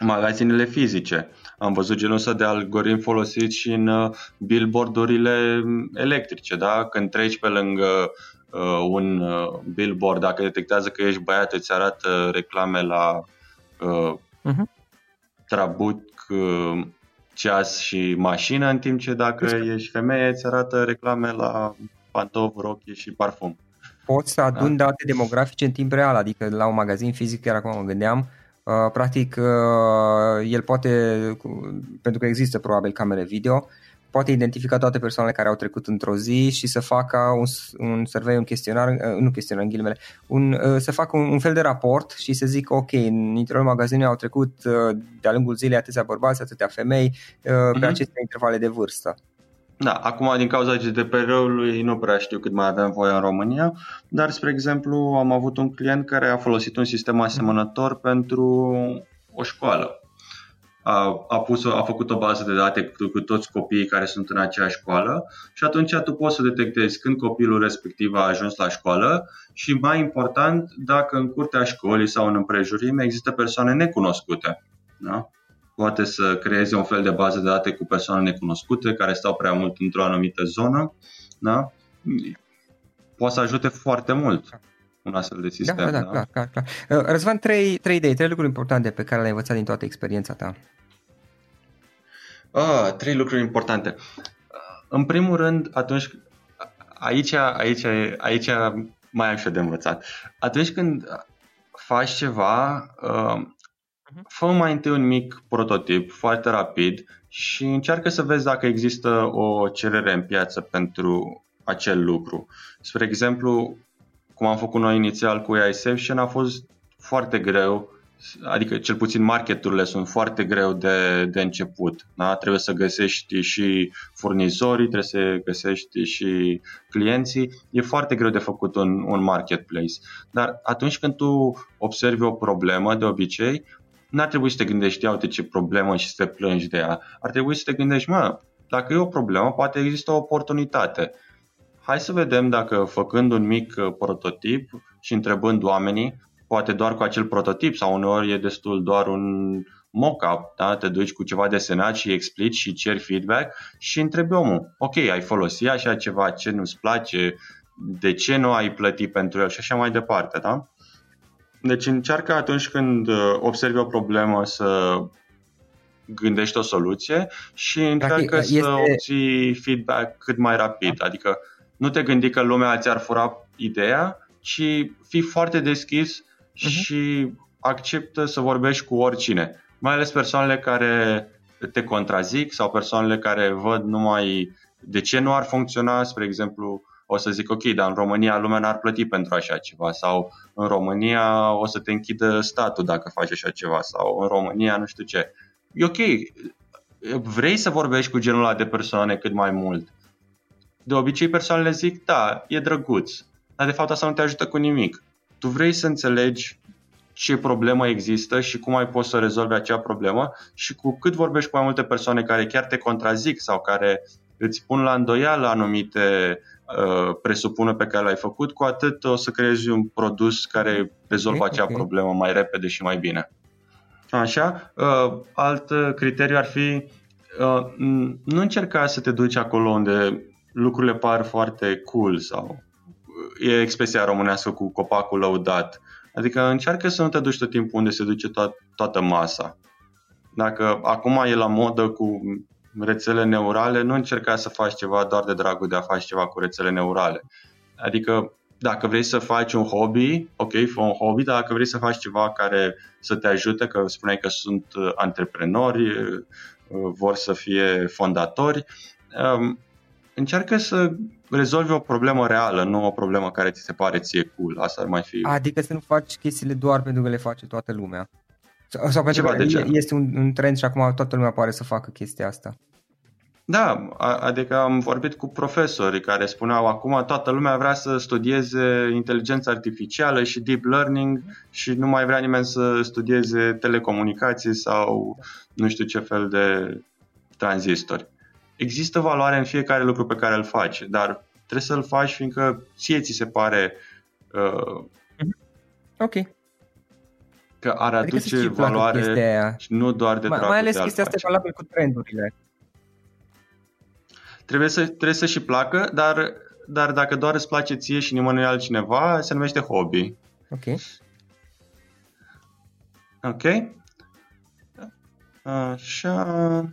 magazinele 0.00 0.64
fizice. 0.64 1.28
Am 1.58 1.72
văzut 1.72 1.96
genul 1.96 2.14
ăsta 2.14 2.32
de 2.32 2.44
algoritm 2.44 3.00
folosit 3.00 3.52
și 3.52 3.72
în 3.72 3.86
uh, 3.86 4.10
billboardurile 4.38 5.62
electrice, 5.94 6.56
da? 6.56 6.86
Când 6.90 7.10
treci 7.10 7.38
pe 7.38 7.48
lângă 7.48 8.10
uh, 8.50 8.86
un 8.88 9.20
uh, 9.20 9.58
billboard, 9.74 10.20
dacă 10.20 10.42
detectează 10.42 10.88
că 10.88 11.02
ești 11.02 11.22
băiat, 11.22 11.52
îți 11.52 11.72
arată 11.72 12.30
reclame 12.32 12.82
la 12.82 13.16
uh, 13.16 13.24
uh-huh. 13.78 14.62
trabuc, 15.46 16.02
uh, 16.28 16.86
ceas 17.34 17.78
și 17.78 18.14
mașină, 18.18 18.68
în 18.68 18.78
timp 18.78 19.00
ce 19.00 19.14
dacă 19.14 19.44
Ești. 19.44 19.68
ești 19.68 19.90
femeie, 19.90 20.28
îți 20.28 20.46
arată 20.46 20.84
reclame 20.84 21.32
la 21.32 21.74
pantofi, 22.10 22.56
rochii 22.56 22.94
și 22.94 23.12
parfum. 23.12 23.56
Poți 24.04 24.32
să 24.32 24.40
aduni 24.40 24.76
da? 24.76 24.84
date 24.84 25.04
demografice 25.06 25.64
în 25.64 25.70
timp 25.70 25.92
real, 25.92 26.16
adică 26.16 26.48
la 26.50 26.66
un 26.66 26.74
magazin 26.74 27.12
fizic, 27.12 27.40
chiar 27.40 27.54
acum 27.54 27.76
mă 27.76 27.82
gândeam, 27.82 28.28
Uh, 28.68 28.90
practic, 28.92 29.36
uh, 29.38 30.50
el 30.50 30.62
poate, 30.62 30.88
pentru 32.02 32.20
că 32.20 32.26
există 32.26 32.58
probabil 32.58 32.92
camere 32.92 33.24
video, 33.24 33.66
poate 34.10 34.32
identifica 34.32 34.78
toate 34.78 34.98
persoanele 34.98 35.36
care 35.36 35.48
au 35.48 35.54
trecut 35.54 35.86
într-o 35.86 36.16
zi 36.16 36.50
și 36.50 36.66
să 36.66 36.80
facă 36.80 37.18
un, 37.18 37.44
un 37.88 38.04
survey, 38.04 38.36
un 38.36 38.44
chestionar, 38.44 38.88
uh, 38.88 39.20
nu 39.20 39.30
chestionar 39.30 39.64
în 39.64 39.70
ghilimele, 39.70 39.96
un, 40.26 40.58
să 40.78 40.92
facă 40.92 41.16
un, 41.16 41.24
un 41.24 41.38
fel 41.38 41.54
de 41.54 41.60
raport 41.60 42.10
și 42.10 42.32
să 42.32 42.46
zică 42.46 42.74
ok, 42.74 42.92
în 42.92 43.36
interiorul 43.36 43.70
magazinului 43.70 44.10
au 44.10 44.16
trecut 44.16 44.62
de-a 45.20 45.32
lungul 45.32 45.54
zilei 45.54 45.76
atâția 45.76 46.02
bărbați, 46.02 46.42
atâtea 46.42 46.66
femei 46.66 47.10
uh-huh. 47.10 47.42
pe 47.72 47.78
mhm. 47.78 47.84
aceste 47.84 48.20
intervale 48.20 48.58
de 48.58 48.68
vârstă. 48.68 49.16
Da, 49.80 49.92
acum 49.92 50.36
din 50.36 50.48
cauza 50.48 50.76
GDPR-ului 50.76 51.82
nu 51.82 51.98
prea 51.98 52.18
știu 52.18 52.38
cât 52.38 52.52
mai 52.52 52.68
avem 52.68 52.90
voie 52.90 53.12
în 53.12 53.20
România, 53.20 53.72
dar 54.08 54.30
spre 54.30 54.50
exemplu 54.50 54.96
am 54.96 55.32
avut 55.32 55.56
un 55.56 55.74
client 55.74 56.06
care 56.06 56.28
a 56.28 56.36
folosit 56.36 56.76
un 56.76 56.84
sistem 56.84 57.20
asemănător 57.20 58.00
pentru 58.00 58.74
o 59.32 59.42
școală. 59.42 59.97
A, 60.90 61.26
a, 61.28 61.40
pus, 61.40 61.64
a 61.64 61.82
făcut 61.82 62.10
o 62.10 62.18
bază 62.18 62.44
de 62.44 62.54
date 62.54 62.84
cu, 62.84 63.06
cu 63.06 63.20
toți 63.20 63.52
copiii 63.52 63.86
care 63.86 64.04
sunt 64.04 64.30
în 64.30 64.36
aceeași 64.36 64.78
școală 64.78 65.24
și 65.54 65.64
atunci 65.64 65.94
tu 65.94 66.12
poți 66.12 66.36
să 66.36 66.42
detectezi 66.42 67.00
când 67.00 67.16
copilul 67.16 67.60
respectiv 67.60 68.14
a 68.14 68.26
ajuns 68.26 68.56
la 68.56 68.68
școală 68.68 69.30
și 69.52 69.72
mai 69.72 69.98
important 69.98 70.72
dacă 70.76 71.16
în 71.16 71.28
curtea 71.28 71.64
școlii 71.64 72.06
sau 72.06 72.26
în 72.26 72.34
împrejurime 72.34 73.04
există 73.04 73.30
persoane 73.30 73.72
necunoscute. 73.72 74.62
Da? 74.98 75.28
poate 75.78 76.04
să 76.04 76.36
creeze 76.36 76.76
un 76.76 76.84
fel 76.84 77.02
de 77.02 77.10
bază 77.10 77.38
de 77.38 77.48
date 77.48 77.72
cu 77.72 77.84
persoane 77.84 78.30
necunoscute 78.30 78.94
care 78.94 79.12
stau 79.12 79.34
prea 79.34 79.52
mult 79.52 79.76
într-o 79.78 80.04
anumită 80.04 80.44
zonă, 80.44 80.92
da? 81.38 81.72
poate 83.16 83.34
să 83.34 83.40
ajute 83.40 83.68
foarte 83.68 84.12
mult 84.12 84.60
un 85.02 85.14
astfel 85.14 85.40
de 85.40 85.48
sistem. 85.48 85.76
Da, 85.76 85.90
da, 85.90 85.90
da, 85.90 86.04
clar, 86.04 86.28
clar, 86.32 86.48
clar. 86.48 86.64
Uh, 86.88 87.04
Răzvan, 87.06 87.38
trei, 87.38 87.78
trei 87.78 87.96
idei, 87.96 88.14
trei 88.14 88.28
lucruri 88.28 88.48
importante 88.48 88.90
pe 88.90 89.04
care 89.04 89.16
le-ai 89.20 89.30
învățat 89.30 89.56
din 89.56 89.64
toată 89.64 89.84
experiența 89.84 90.34
ta. 90.34 90.54
Ah, 92.50 92.92
trei 92.96 93.14
lucruri 93.14 93.40
importante. 93.40 93.94
În 94.88 95.04
primul 95.04 95.36
rând, 95.36 95.68
atunci, 95.72 96.10
aici, 96.94 97.32
aici, 97.32 97.84
aici 98.18 98.50
mai 99.10 99.30
am 99.30 99.36
și 99.36 99.50
de 99.50 99.58
învățat. 99.58 100.04
Atunci 100.38 100.72
când 100.72 101.04
faci 101.70 102.10
ceva, 102.10 102.86
uh, 103.02 103.42
Mhm. 104.14 104.24
Fă 104.28 104.46
mai 104.46 104.72
întâi 104.72 104.90
un 104.90 105.06
mic 105.06 105.42
prototip 105.48 106.10
foarte 106.10 106.50
rapid 106.50 107.04
și 107.28 107.64
încearcă 107.64 108.08
să 108.08 108.22
vezi 108.22 108.44
dacă 108.44 108.66
există 108.66 109.08
o 109.32 109.68
cerere 109.68 110.12
în 110.12 110.22
piață 110.22 110.60
pentru 110.60 111.44
acel 111.64 112.04
lucru. 112.04 112.46
Spre 112.80 113.04
exemplu, 113.04 113.76
cum 114.38 114.46
am 114.46 114.56
făcut 114.56 114.80
noi 114.80 114.96
inițial 114.96 115.40
cu 115.40 115.52
AISection, 115.52 116.18
a 116.18 116.26
fost 116.26 116.64
foarte 116.98 117.38
greu, 117.38 117.90
adică 118.44 118.78
cel 118.78 118.94
puțin 118.94 119.22
marketurile 119.22 119.84
sunt 119.84 120.08
foarte 120.08 120.44
greu 120.44 120.72
de, 120.72 121.24
de 121.24 121.40
început. 121.40 122.06
Da? 122.14 122.34
Trebuie 122.36 122.60
să 122.60 122.72
găsești 122.72 123.40
și 123.40 123.92
furnizorii, 124.14 124.88
trebuie 124.88 125.02
să 125.02 125.40
găsești 125.44 126.02
și 126.02 126.60
clienții. 126.90 127.50
E 127.70 127.80
foarte 127.80 128.14
greu 128.14 128.30
de 128.30 128.38
făcut 128.38 128.74
un, 128.74 129.02
un 129.02 129.22
marketplace. 129.22 129.94
Dar 130.30 130.60
atunci 130.62 130.98
când 130.98 131.14
tu 131.16 131.52
observi 131.78 132.22
o 132.22 132.32
problemă, 132.32 132.94
de 132.94 133.04
obicei, 133.04 133.64
n-ar 134.10 134.26
trebui 134.26 134.50
să 134.50 134.56
te 134.56 134.64
gândești, 134.64 135.06
uite 135.06 135.26
ce 135.26 135.42
problemă 135.42 135.96
și 135.96 136.08
să 136.08 136.24
te 136.24 136.30
plângi 136.30 136.68
de 136.68 136.76
ea. 136.76 137.00
Ar 137.20 137.30
trebui 137.30 137.54
să 137.54 137.62
te 137.64 137.72
gândești, 137.72 138.10
mă, 138.10 138.40
dacă 138.68 138.92
e 138.92 138.96
o 138.96 139.06
problemă, 139.06 139.52
poate 139.52 139.78
există 139.78 140.10
o 140.10 140.16
oportunitate. 140.16 141.12
Hai 141.88 142.00
să 142.00 142.12
vedem 142.12 142.48
dacă 142.48 142.84
făcând 142.84 143.32
un 143.32 143.46
mic 143.46 143.74
uh, 143.76 143.94
prototip 143.98 144.70
și 145.00 145.12
întrebând 145.12 145.62
oamenii, 145.62 146.20
poate 146.46 146.72
doar 146.72 146.94
cu 146.94 147.02
acel 147.02 147.24
prototip 147.24 147.76
sau 147.76 147.94
uneori 147.94 148.32
e 148.32 148.38
destul 148.38 148.82
doar 148.82 149.06
un 149.06 149.54
mock-up, 149.90 150.40
da? 150.56 150.76
te 150.76 150.88
duci 150.88 151.12
cu 151.12 151.22
ceva 151.22 151.48
desenat 151.48 151.96
și 151.96 152.12
explici 152.12 152.54
și 152.54 152.72
ceri 152.72 152.98
feedback 152.98 153.54
și 153.78 154.00
întrebi 154.00 154.32
omul, 154.32 154.74
ok, 154.78 154.96
ai 154.96 155.20
folosit 155.20 155.68
așa 155.68 155.94
ceva, 155.94 156.30
ce 156.30 156.50
nu-ți 156.50 156.78
place, 156.80 157.34
de 158.00 158.12
ce 158.14 158.36
nu 158.36 158.52
ai 158.52 158.72
plătit 158.74 159.12
pentru 159.12 159.40
el 159.40 159.48
și 159.48 159.58
așa 159.58 159.74
mai 159.74 159.90
departe. 159.90 160.38
Da? 160.38 160.68
Deci 161.62 161.86
încearcă 161.86 162.32
atunci 162.32 162.68
când 162.68 163.08
uh, 163.08 163.36
observi 163.40 163.78
o 163.78 163.84
problemă 163.84 164.44
să 164.44 164.98
gândești 166.04 166.58
o 166.58 166.62
soluție 166.62 167.28
și 167.54 167.80
încearcă 167.80 168.24
Practic, 168.24 168.44
să 168.44 168.56
este... 168.56 168.68
obții 168.68 169.54
feedback 169.54 170.18
cât 170.18 170.36
mai 170.36 170.56
rapid. 170.56 171.02
Adică 171.04 171.38
nu 171.78 171.90
te 171.90 172.02
gândi 172.02 172.30
că 172.30 172.40
lumea 172.40 172.78
ți-ar 172.78 172.98
fura 172.98 173.32
ideea, 173.56 174.16
ci 174.40 174.62
fii 175.08 175.20
foarte 175.20 175.60
deschis 175.60 176.22
uh-huh. 176.22 176.54
și 176.54 177.32
acceptă 177.60 178.24
să 178.24 178.40
vorbești 178.40 178.84
cu 178.84 178.96
oricine. 178.96 179.64
Mai 179.78 179.92
ales 179.92 180.10
persoanele 180.10 180.58
care 180.58 181.28
te 181.72 181.84
contrazic 181.84 182.52
sau 182.52 182.70
persoanele 182.70 183.18
care 183.18 183.50
văd 183.50 183.84
numai 183.84 184.52
de 184.80 185.00
ce 185.00 185.18
nu 185.18 185.34
ar 185.34 185.44
funcționa, 185.44 186.02
spre 186.02 186.24
exemplu, 186.24 186.82
o 187.06 187.16
să 187.16 187.30
zic 187.30 187.50
ok, 187.50 187.64
dar 187.64 187.88
în 187.88 187.94
România 187.94 188.38
lumea 188.38 188.58
n-ar 188.58 188.78
plăti 188.78 189.04
pentru 189.04 189.34
așa 189.34 189.58
ceva 189.58 189.92
sau 189.92 190.32
în 190.54 190.66
România 190.66 191.52
o 191.52 191.66
să 191.66 191.80
te 191.80 191.92
închidă 191.92 192.40
statul 192.40 192.84
dacă 192.84 193.10
faci 193.14 193.32
așa 193.32 193.50
ceva 193.50 193.80
sau 193.80 194.18
în 194.20 194.28
România 194.28 194.76
nu 194.76 194.86
știu 194.86 195.04
ce. 195.04 195.32
E 195.72 195.84
ok, 195.84 195.96
vrei 197.22 197.56
să 197.56 197.70
vorbești 197.70 198.10
cu 198.10 198.18
genul 198.18 198.40
ăla 198.40 198.54
de 198.54 198.66
persoane 198.66 199.16
cât 199.16 199.32
mai 199.32 199.50
mult. 199.50 199.88
De 200.88 200.94
obicei 200.94 201.28
persoanele 201.28 201.70
zic, 201.70 202.04
da, 202.04 202.44
e 202.48 202.60
drăguț, 202.60 203.20
dar 203.56 203.66
de 203.66 203.72
fapt 203.72 203.90
asta 203.90 204.06
nu 204.06 204.12
te 204.12 204.22
ajută 204.22 204.46
cu 204.46 204.56
nimic. 204.56 205.02
Tu 205.38 205.48
vrei 205.48 205.72
să 205.72 205.86
înțelegi 205.86 206.58
ce 207.12 207.36
problemă 207.36 207.88
există 207.88 208.40
și 208.40 208.58
cum 208.58 208.76
ai 208.76 208.88
poți 208.88 209.08
să 209.08 209.18
rezolvi 209.18 209.54
acea 209.54 209.78
problemă 209.78 210.32
și 210.54 210.74
cu 210.74 210.98
cât 210.98 211.14
vorbești 211.14 211.50
cu 211.50 211.56
mai 211.56 211.64
multe 211.64 211.82
persoane 211.82 212.22
care 212.22 212.46
chiar 212.46 212.64
te 212.64 212.76
contrazic 212.76 213.40
sau 213.40 213.60
care 213.60 214.02
îți 214.36 214.64
pun 214.66 214.82
la 214.82 214.94
îndoială 214.94 215.46
anumite 215.46 216.38
Uh, 216.76 217.16
presupună 217.22 217.74
pe 217.74 217.86
care 217.86 218.04
l-ai 218.04 218.16
făcut, 218.16 218.52
cu 218.52 218.64
atât 218.64 219.04
o 219.04 219.16
să 219.16 219.30
creezi 219.30 219.68
un 219.68 219.84
produs 219.84 220.44
care 220.44 220.92
rezolvă 221.06 221.38
okay, 221.38 221.50
acea 221.52 221.62
okay. 221.62 221.76
problemă 221.76 222.12
mai 222.12 222.32
repede 222.32 222.66
și 222.66 222.82
mai 222.82 222.98
bine. 222.98 223.30
Așa, 224.10 224.72
uh, 224.74 225.18
alt 225.32 225.94
criteriu 225.94 226.36
ar 226.36 226.44
fi 226.44 226.84
uh, 227.38 227.66
nu 228.24 228.40
încerca 228.40 228.86
să 228.86 229.00
te 229.00 229.10
duci 229.10 229.36
acolo 229.36 229.70
unde 229.70 230.22
lucrurile 230.52 230.94
par 230.94 231.24
foarte 231.24 231.76
cool 231.76 232.18
sau 232.18 232.62
e 233.40 233.60
expresia 233.60 234.04
românească 234.04 234.50
cu 234.50 234.72
copacul 234.72 235.18
lăudat. 235.18 235.80
Adică 236.14 236.42
încearcă 236.42 236.88
să 236.88 237.02
nu 237.02 237.08
te 237.08 237.20
duci 237.20 237.38
tot 237.38 237.50
timpul 237.50 237.78
unde 237.78 237.90
se 237.90 238.04
duce 238.04 238.28
to- 238.28 238.72
toată 238.74 239.00
masa. 239.00 239.58
Dacă 240.34 240.80
acum 240.82 241.22
e 241.26 241.34
la 241.34 241.46
modă 241.46 241.88
cu 241.88 242.20
rețele 242.80 243.24
neurale, 243.24 243.82
nu 243.82 243.94
încerca 243.94 244.36
să 244.36 244.48
faci 244.48 244.74
ceva 244.74 245.04
doar 245.04 245.24
de 245.24 245.34
dragul 245.34 245.68
de 245.68 245.76
a 245.76 245.80
face 245.80 246.06
ceva 246.06 246.26
cu 246.26 246.40
rețele 246.40 246.70
neurale. 246.70 247.22
Adică 247.76 248.32
dacă 248.58 248.86
vrei 248.86 249.02
să 249.02 249.18
faci 249.18 249.52
un 249.52 249.64
hobby, 249.64 250.28
ok, 250.36 250.52
fă 250.72 250.80
un 250.80 250.92
hobby, 250.92 251.22
dar 251.22 251.40
dacă 251.40 251.52
vrei 251.52 251.66
să 251.66 251.78
faci 251.78 251.98
ceva 251.98 252.32
care 252.32 252.76
să 253.00 253.16
te 253.16 253.26
ajute, 253.26 253.66
că 253.66 253.86
spuneai 253.86 254.18
că 254.18 254.28
sunt 254.28 254.64
uh, 254.74 254.92
antreprenori, 254.94 255.88
uh, 255.90 256.24
vor 256.98 257.14
să 257.14 257.32
fie 257.32 257.86
fondatori, 257.86 258.64
um, 259.36 259.58
încearcă 260.18 260.56
să 260.56 260.92
rezolvi 261.30 261.72
o 261.72 261.78
problemă 261.78 262.26
reală, 262.26 262.64
nu 262.64 262.84
o 262.84 262.90
problemă 262.90 263.30
care 263.30 263.50
ți 263.50 263.62
se 263.62 263.72
pare 263.72 263.98
ție 263.98 264.32
cool. 264.36 264.58
Asta 264.58 264.82
ar 264.82 264.88
mai 264.88 265.02
fi... 265.02 265.20
Adică 265.22 265.60
să 265.60 265.72
nu 265.72 265.80
faci 265.80 266.16
chestiile 266.16 266.54
doar 266.54 266.82
pentru 266.82 267.02
că 267.02 267.08
le 267.08 267.16
face 267.16 267.46
toată 267.46 267.72
lumea. 267.72 268.10
Sau, 268.68 268.90
sau 268.90 269.02
pentru 269.02 269.22
că 269.22 269.64
este 269.72 269.94
un, 269.94 270.16
un 270.16 270.32
trend 270.32 270.56
și 270.56 270.64
acum 270.64 270.92
toată 270.94 271.16
lumea 271.16 271.30
pare 271.30 271.50
să 271.50 271.64
facă 271.64 271.90
chestia 271.90 272.26
asta. 272.26 272.56
Da, 273.44 273.88
adică 273.98 274.56
am 274.56 274.78
vorbit 274.78 275.14
cu 275.14 275.28
profesori 275.28 276.00
care 276.00 276.26
spuneau 276.26 276.66
acum 276.66 277.04
toată 277.06 277.30
lumea 277.30 277.56
vrea 277.56 277.74
să 277.74 277.96
studieze 277.96 278.90
inteligența 278.94 279.50
artificială 279.50 280.22
și 280.22 280.40
deep 280.40 280.64
learning 280.64 281.22
și 281.50 281.72
nu 281.72 281.86
mai 281.86 282.04
vrea 282.04 282.18
nimeni 282.18 282.44
să 282.44 282.80
studieze 282.82 283.52
telecomunicații 283.52 284.54
sau 284.54 285.18
nu 285.54 285.68
știu 285.68 285.84
ce 285.84 285.98
fel 285.98 286.28
de 286.28 286.78
tranzistori. 287.36 288.06
Există 288.58 289.00
valoare 289.00 289.36
în 289.36 289.44
fiecare 289.44 289.82
lucru 289.82 290.06
pe 290.06 290.14
care 290.14 290.34
îl 290.34 290.44
faci, 290.44 290.82
dar 290.82 291.24
trebuie 291.36 291.60
să-l 291.60 291.82
faci 291.82 292.14
fiindcă 292.14 292.62
ție 292.76 293.00
ți 293.00 293.12
se 293.12 293.26
pare 293.26 293.72
uh, 294.32 294.84
ok 295.98 296.14
că 297.58 297.70
ar 297.70 297.94
adică 297.94 298.16
aduce 298.16 298.48
valoare 298.48 299.54
și 299.58 299.72
nu 299.72 299.92
doar 299.92 300.18
de 300.18 300.28
Mai, 300.28 300.40
mai 300.48 300.58
ales 300.58 300.76
chestia 300.76 301.02
asta 301.02 301.16
e 301.16 301.26
valabil 301.26 301.52
cu 301.52 301.62
trendurile. 301.62 302.34
Trebuie 304.44 304.68
să, 304.68 304.86
trebuie 304.86 305.12
să 305.12 305.26
și 305.26 305.42
placă, 305.42 305.90
dar, 305.94 306.32
dar 306.66 306.92
dacă 306.92 307.16
doar 307.16 307.34
îți 307.34 307.48
place 307.48 307.74
ție 307.74 307.98
și 307.98 308.14
nimănui 308.14 308.44
altcineva, 308.44 309.20
se 309.20 309.34
numește 309.34 309.60
hobby. 309.60 310.14
Ok. 310.50 310.80
Ok. 313.22 313.42
Așa... 315.42 316.72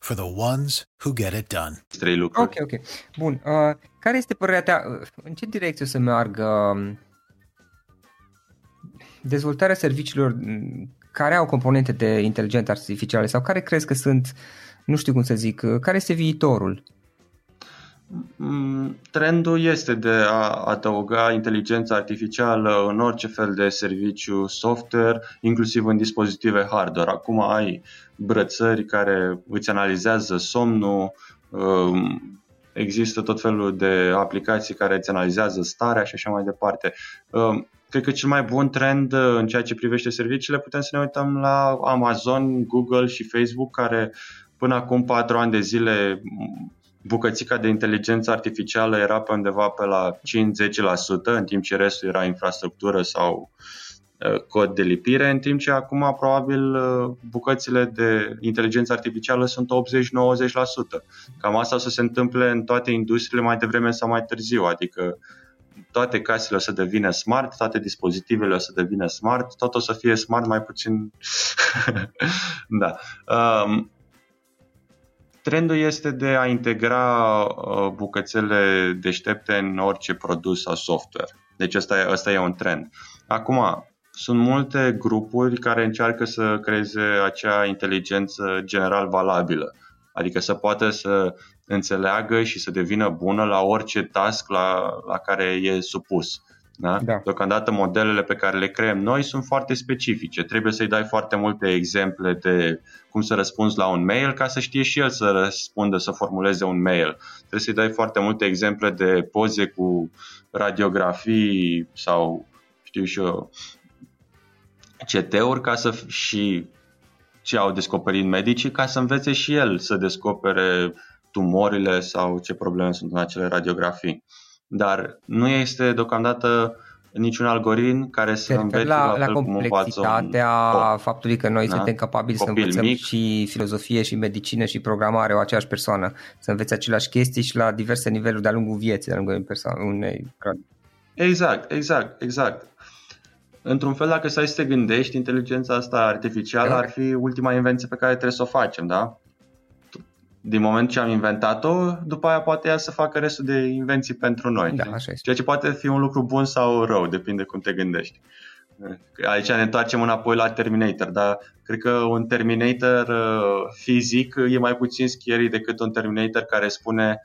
for 0.00 0.16
the 0.16 0.24
ones 0.36 0.88
who 1.04 1.12
get 1.14 1.32
it 1.32 1.48
done. 1.48 1.84
Ok, 2.42 2.54
ok. 2.60 2.80
Bun. 3.18 3.40
Uh, 3.44 3.76
care 3.98 4.16
este 4.16 4.34
părerea 4.34 4.62
ta? 4.62 4.82
Uh, 5.00 5.06
în 5.22 5.34
ce 5.34 5.46
direcție 5.46 5.84
o 5.84 5.88
să 5.88 5.98
meargă 5.98 6.44
um, 6.44 6.98
dezvoltarea 9.22 9.74
serviciilor 9.74 10.32
mm, 10.32 10.96
care 11.12 11.34
au 11.34 11.46
componente 11.46 11.92
de 11.92 12.20
inteligență 12.20 12.70
artificială 12.70 13.26
sau 13.26 13.42
care 13.42 13.60
crezi 13.60 13.86
că 13.86 13.94
sunt, 13.94 14.34
nu 14.86 14.96
știu 14.96 15.12
cum 15.12 15.22
să 15.22 15.34
zic, 15.34 15.62
uh, 15.64 15.80
care 15.80 15.96
este 15.96 16.12
viitorul? 16.12 16.82
Mm, 18.36 18.96
trendul 19.10 19.60
este 19.60 19.94
de 19.94 20.08
a 20.28 20.50
adăuga 20.50 21.32
inteligența 21.32 21.94
artificială 21.94 22.86
în 22.88 23.00
orice 23.00 23.26
fel 23.26 23.54
de 23.54 23.68
serviciu 23.68 24.46
software, 24.46 25.20
inclusiv 25.40 25.86
în 25.86 25.96
dispozitive 25.96 26.66
hardware. 26.70 27.10
Acum 27.10 27.40
ai 27.40 27.82
brățări 28.16 28.84
care 28.84 29.42
îți 29.48 29.70
analizează 29.70 30.36
somnul, 30.36 31.12
um, 31.50 32.40
există 32.72 33.20
tot 33.20 33.40
felul 33.40 33.76
de 33.76 34.12
aplicații 34.14 34.74
care 34.74 34.96
îți 34.96 35.10
analizează 35.10 35.62
starea 35.62 36.04
și 36.04 36.14
așa 36.14 36.30
mai 36.30 36.44
departe. 36.44 36.92
Um, 37.30 37.68
cred 37.88 38.02
că 38.02 38.10
cel 38.10 38.28
mai 38.28 38.42
bun 38.42 38.70
trend 38.70 39.12
în 39.12 39.46
ceea 39.46 39.62
ce 39.62 39.74
privește 39.74 40.10
serviciile 40.10 40.58
putem 40.58 40.80
să 40.80 40.88
ne 40.92 41.00
uităm 41.00 41.38
la 41.38 41.78
Amazon, 41.84 42.66
Google 42.66 43.06
și 43.06 43.28
Facebook 43.28 43.74
care 43.74 44.12
până 44.56 44.74
acum 44.74 45.04
patru 45.04 45.36
ani 45.36 45.50
de 45.50 45.60
zile 45.60 46.22
bucățica 47.02 47.56
de 47.56 47.68
inteligență 47.68 48.30
artificială 48.30 48.96
era 48.98 49.20
pe 49.20 49.32
undeva 49.32 49.68
pe 49.68 49.84
la 49.84 50.16
5-10%, 50.16 50.20
în 51.22 51.44
timp 51.44 51.62
ce 51.62 51.76
restul 51.76 52.08
era 52.08 52.24
infrastructură 52.24 53.02
sau 53.02 53.50
uh, 54.18 54.40
cod 54.48 54.74
de 54.74 54.82
lipire, 54.82 55.30
în 55.30 55.38
timp 55.38 55.60
ce 55.60 55.70
acum 55.70 56.16
probabil 56.18 56.74
uh, 56.74 57.10
bucățile 57.30 57.84
de 57.84 58.36
inteligență 58.40 58.92
artificială 58.92 59.46
sunt 59.46 59.70
80-90%. 60.98 61.04
Cam 61.40 61.56
asta 61.56 61.74
o 61.74 61.78
să 61.78 61.90
se 61.90 62.00
întâmple 62.00 62.50
în 62.50 62.62
toate 62.62 62.90
industriile 62.90 63.44
mai 63.44 63.56
devreme 63.56 63.90
sau 63.90 64.08
mai 64.08 64.24
târziu, 64.24 64.64
adică 64.64 65.18
toate 65.90 66.20
casele 66.20 66.56
o 66.56 66.60
să 66.60 66.72
devină 66.72 67.10
smart, 67.10 67.56
toate 67.56 67.78
dispozitivele 67.78 68.54
o 68.54 68.58
să 68.58 68.72
devină 68.74 69.06
smart, 69.06 69.56
tot 69.56 69.74
o 69.74 69.78
să 69.78 69.92
fie 69.92 70.14
smart 70.14 70.46
mai 70.46 70.62
puțin. 70.62 71.12
da. 72.80 72.96
Um, 73.64 73.90
Trendul 75.42 75.76
este 75.76 76.10
de 76.10 76.26
a 76.26 76.46
integra 76.46 77.42
uh, 77.42 77.88
bucățele 77.88 78.92
deștepte 79.00 79.54
în 79.54 79.78
orice 79.78 80.14
produs 80.14 80.62
sau 80.62 80.74
software. 80.74 81.30
Deci 81.56 81.74
ăsta 81.74 82.00
e, 82.00 82.10
ăsta 82.10 82.32
e 82.32 82.38
un 82.38 82.54
trend. 82.54 82.88
Acum, 83.26 83.84
sunt 84.10 84.38
multe 84.38 84.96
grupuri 84.98 85.58
care 85.58 85.84
încearcă 85.84 86.24
să 86.24 86.58
creeze 86.58 87.02
acea 87.24 87.64
inteligență 87.64 88.60
general 88.64 89.08
valabilă, 89.08 89.74
adică 90.12 90.40
să 90.40 90.54
poată 90.54 90.90
să 90.90 91.34
înțeleagă 91.66 92.42
și 92.42 92.58
să 92.58 92.70
devină 92.70 93.08
bună 93.08 93.44
la 93.44 93.60
orice 93.60 94.02
task 94.02 94.48
la, 94.48 94.90
la 95.06 95.18
care 95.18 95.44
e 95.44 95.80
supus. 95.80 96.42
Da? 96.80 96.98
Da. 97.02 97.20
Deocamdată 97.24 97.70
modelele 97.70 98.22
pe 98.22 98.34
care 98.34 98.58
le 98.58 98.68
creăm 98.68 98.98
noi 98.98 99.22
sunt 99.22 99.44
foarte 99.44 99.74
specifice. 99.74 100.42
Trebuie 100.42 100.72
să-i 100.72 100.86
dai 100.86 101.04
foarte 101.04 101.36
multe 101.36 101.68
exemple 101.68 102.34
de 102.34 102.80
cum 103.10 103.20
să 103.20 103.34
răspunzi 103.34 103.78
la 103.78 103.86
un 103.86 104.04
mail 104.04 104.32
ca 104.32 104.46
să 104.46 104.60
știe 104.60 104.82
și 104.82 104.98
el 104.98 105.10
să 105.10 105.30
răspundă, 105.30 105.96
să 105.96 106.10
formuleze 106.10 106.64
un 106.64 106.82
mail. 106.82 107.16
Trebuie 107.38 107.60
să-i 107.60 107.74
dai 107.74 107.90
foarte 107.90 108.20
multe 108.20 108.44
exemple 108.44 108.90
de 108.90 109.28
poze 109.32 109.66
cu 109.66 110.10
radiografii 110.50 111.88
sau 111.92 112.46
știu 112.82 113.04
și 113.04 113.18
eu 113.18 113.50
CT-uri 115.06 115.60
ca 115.60 115.74
să 115.74 115.94
și 116.06 116.66
ce 117.42 117.56
au 117.56 117.72
descoperit 117.72 118.24
medicii 118.24 118.70
ca 118.70 118.86
să 118.86 118.98
învețe 118.98 119.32
și 119.32 119.54
el 119.54 119.78
să 119.78 119.96
descopere 119.96 120.94
tumorile 121.30 122.00
sau 122.00 122.38
ce 122.38 122.54
probleme 122.54 122.92
sunt 122.92 123.12
în 123.12 123.18
acele 123.18 123.46
radiografii 123.46 124.24
dar 124.72 125.18
nu 125.24 125.48
este 125.48 125.92
deocamdată 125.92 126.76
niciun 127.12 127.46
algoritm 127.46 128.10
care 128.10 128.34
să 128.34 128.54
învețe 128.54 128.84
la, 128.84 129.16
la, 129.16 129.26
la 129.26 129.32
complexitatea 129.32 130.50
un... 130.90 130.98
faptului 130.98 131.36
că 131.36 131.48
noi 131.48 131.68
da? 131.68 131.74
suntem 131.74 131.94
capabili 131.94 132.38
Copil 132.38 132.54
să 132.54 132.60
învățăm 132.60 132.84
mic. 132.84 132.98
și 132.98 133.46
filozofie 133.46 134.02
și 134.02 134.14
medicină 134.14 134.64
și 134.64 134.80
programare 134.80 135.34
o 135.34 135.38
aceeași 135.38 135.66
persoană, 135.66 136.12
să 136.38 136.50
învețe 136.50 136.74
aceleași 136.74 137.08
chestii 137.08 137.42
și 137.42 137.56
la 137.56 137.72
diverse 137.72 138.10
niveluri 138.10 138.42
de-a 138.42 138.52
lungul 138.52 138.76
vieții, 138.76 139.12
de-a 139.12 139.20
lungul 139.20 139.46
unei 139.86 140.34
Exact, 141.14 141.72
exact, 141.72 142.22
exact. 142.22 142.66
Într-un 143.62 143.94
fel, 143.94 144.08
dacă 144.08 144.28
stai 144.28 144.48
să 144.48 144.62
te 144.62 144.68
gândești, 144.68 145.16
inteligența 145.16 145.74
asta 145.74 145.96
artificială 145.96 146.68
da. 146.68 146.76
ar 146.76 146.90
fi 146.90 147.14
ultima 147.14 147.54
invenție 147.54 147.88
pe 147.88 147.96
care 147.96 148.12
trebuie 148.12 148.32
să 148.32 148.42
o 148.42 148.46
facem, 148.46 148.86
da? 148.86 149.20
Din 150.40 150.60
moment 150.60 150.90
ce 150.90 151.00
am 151.00 151.08
inventat-o, 151.08 151.92
după 152.04 152.26
aia 152.26 152.40
poate 152.40 152.68
ea 152.68 152.76
să 152.76 152.90
facă 152.90 153.18
restul 153.18 153.44
de 153.44 153.58
invenții 153.58 154.14
pentru 154.14 154.50
noi. 154.50 154.72
Da, 154.72 154.82
așa 154.84 155.12
este. 155.12 155.14
Ceea 155.22 155.36
ce 155.36 155.42
poate 155.42 155.72
fi 155.72 155.86
un 155.86 156.00
lucru 156.00 156.22
bun 156.22 156.44
sau 156.44 156.84
rău, 156.84 157.06
depinde 157.06 157.42
cum 157.42 157.60
te 157.60 157.72
gândești. 157.72 158.20
Aici 159.26 159.52
ne 159.52 159.62
întoarcem 159.62 160.02
înapoi 160.02 160.36
la 160.36 160.50
Terminator, 160.50 161.08
dar 161.08 161.38
cred 161.62 161.78
că 161.78 161.90
un 161.90 162.26
Terminator 162.26 163.08
uh, 163.08 163.72
fizic 163.74 164.34
e 164.48 164.58
mai 164.58 164.76
puțin 164.76 165.08
scary 165.08 165.48
decât 165.48 165.80
un 165.80 165.90
Terminator 165.90 166.42
care 166.42 166.68
spune 166.68 167.20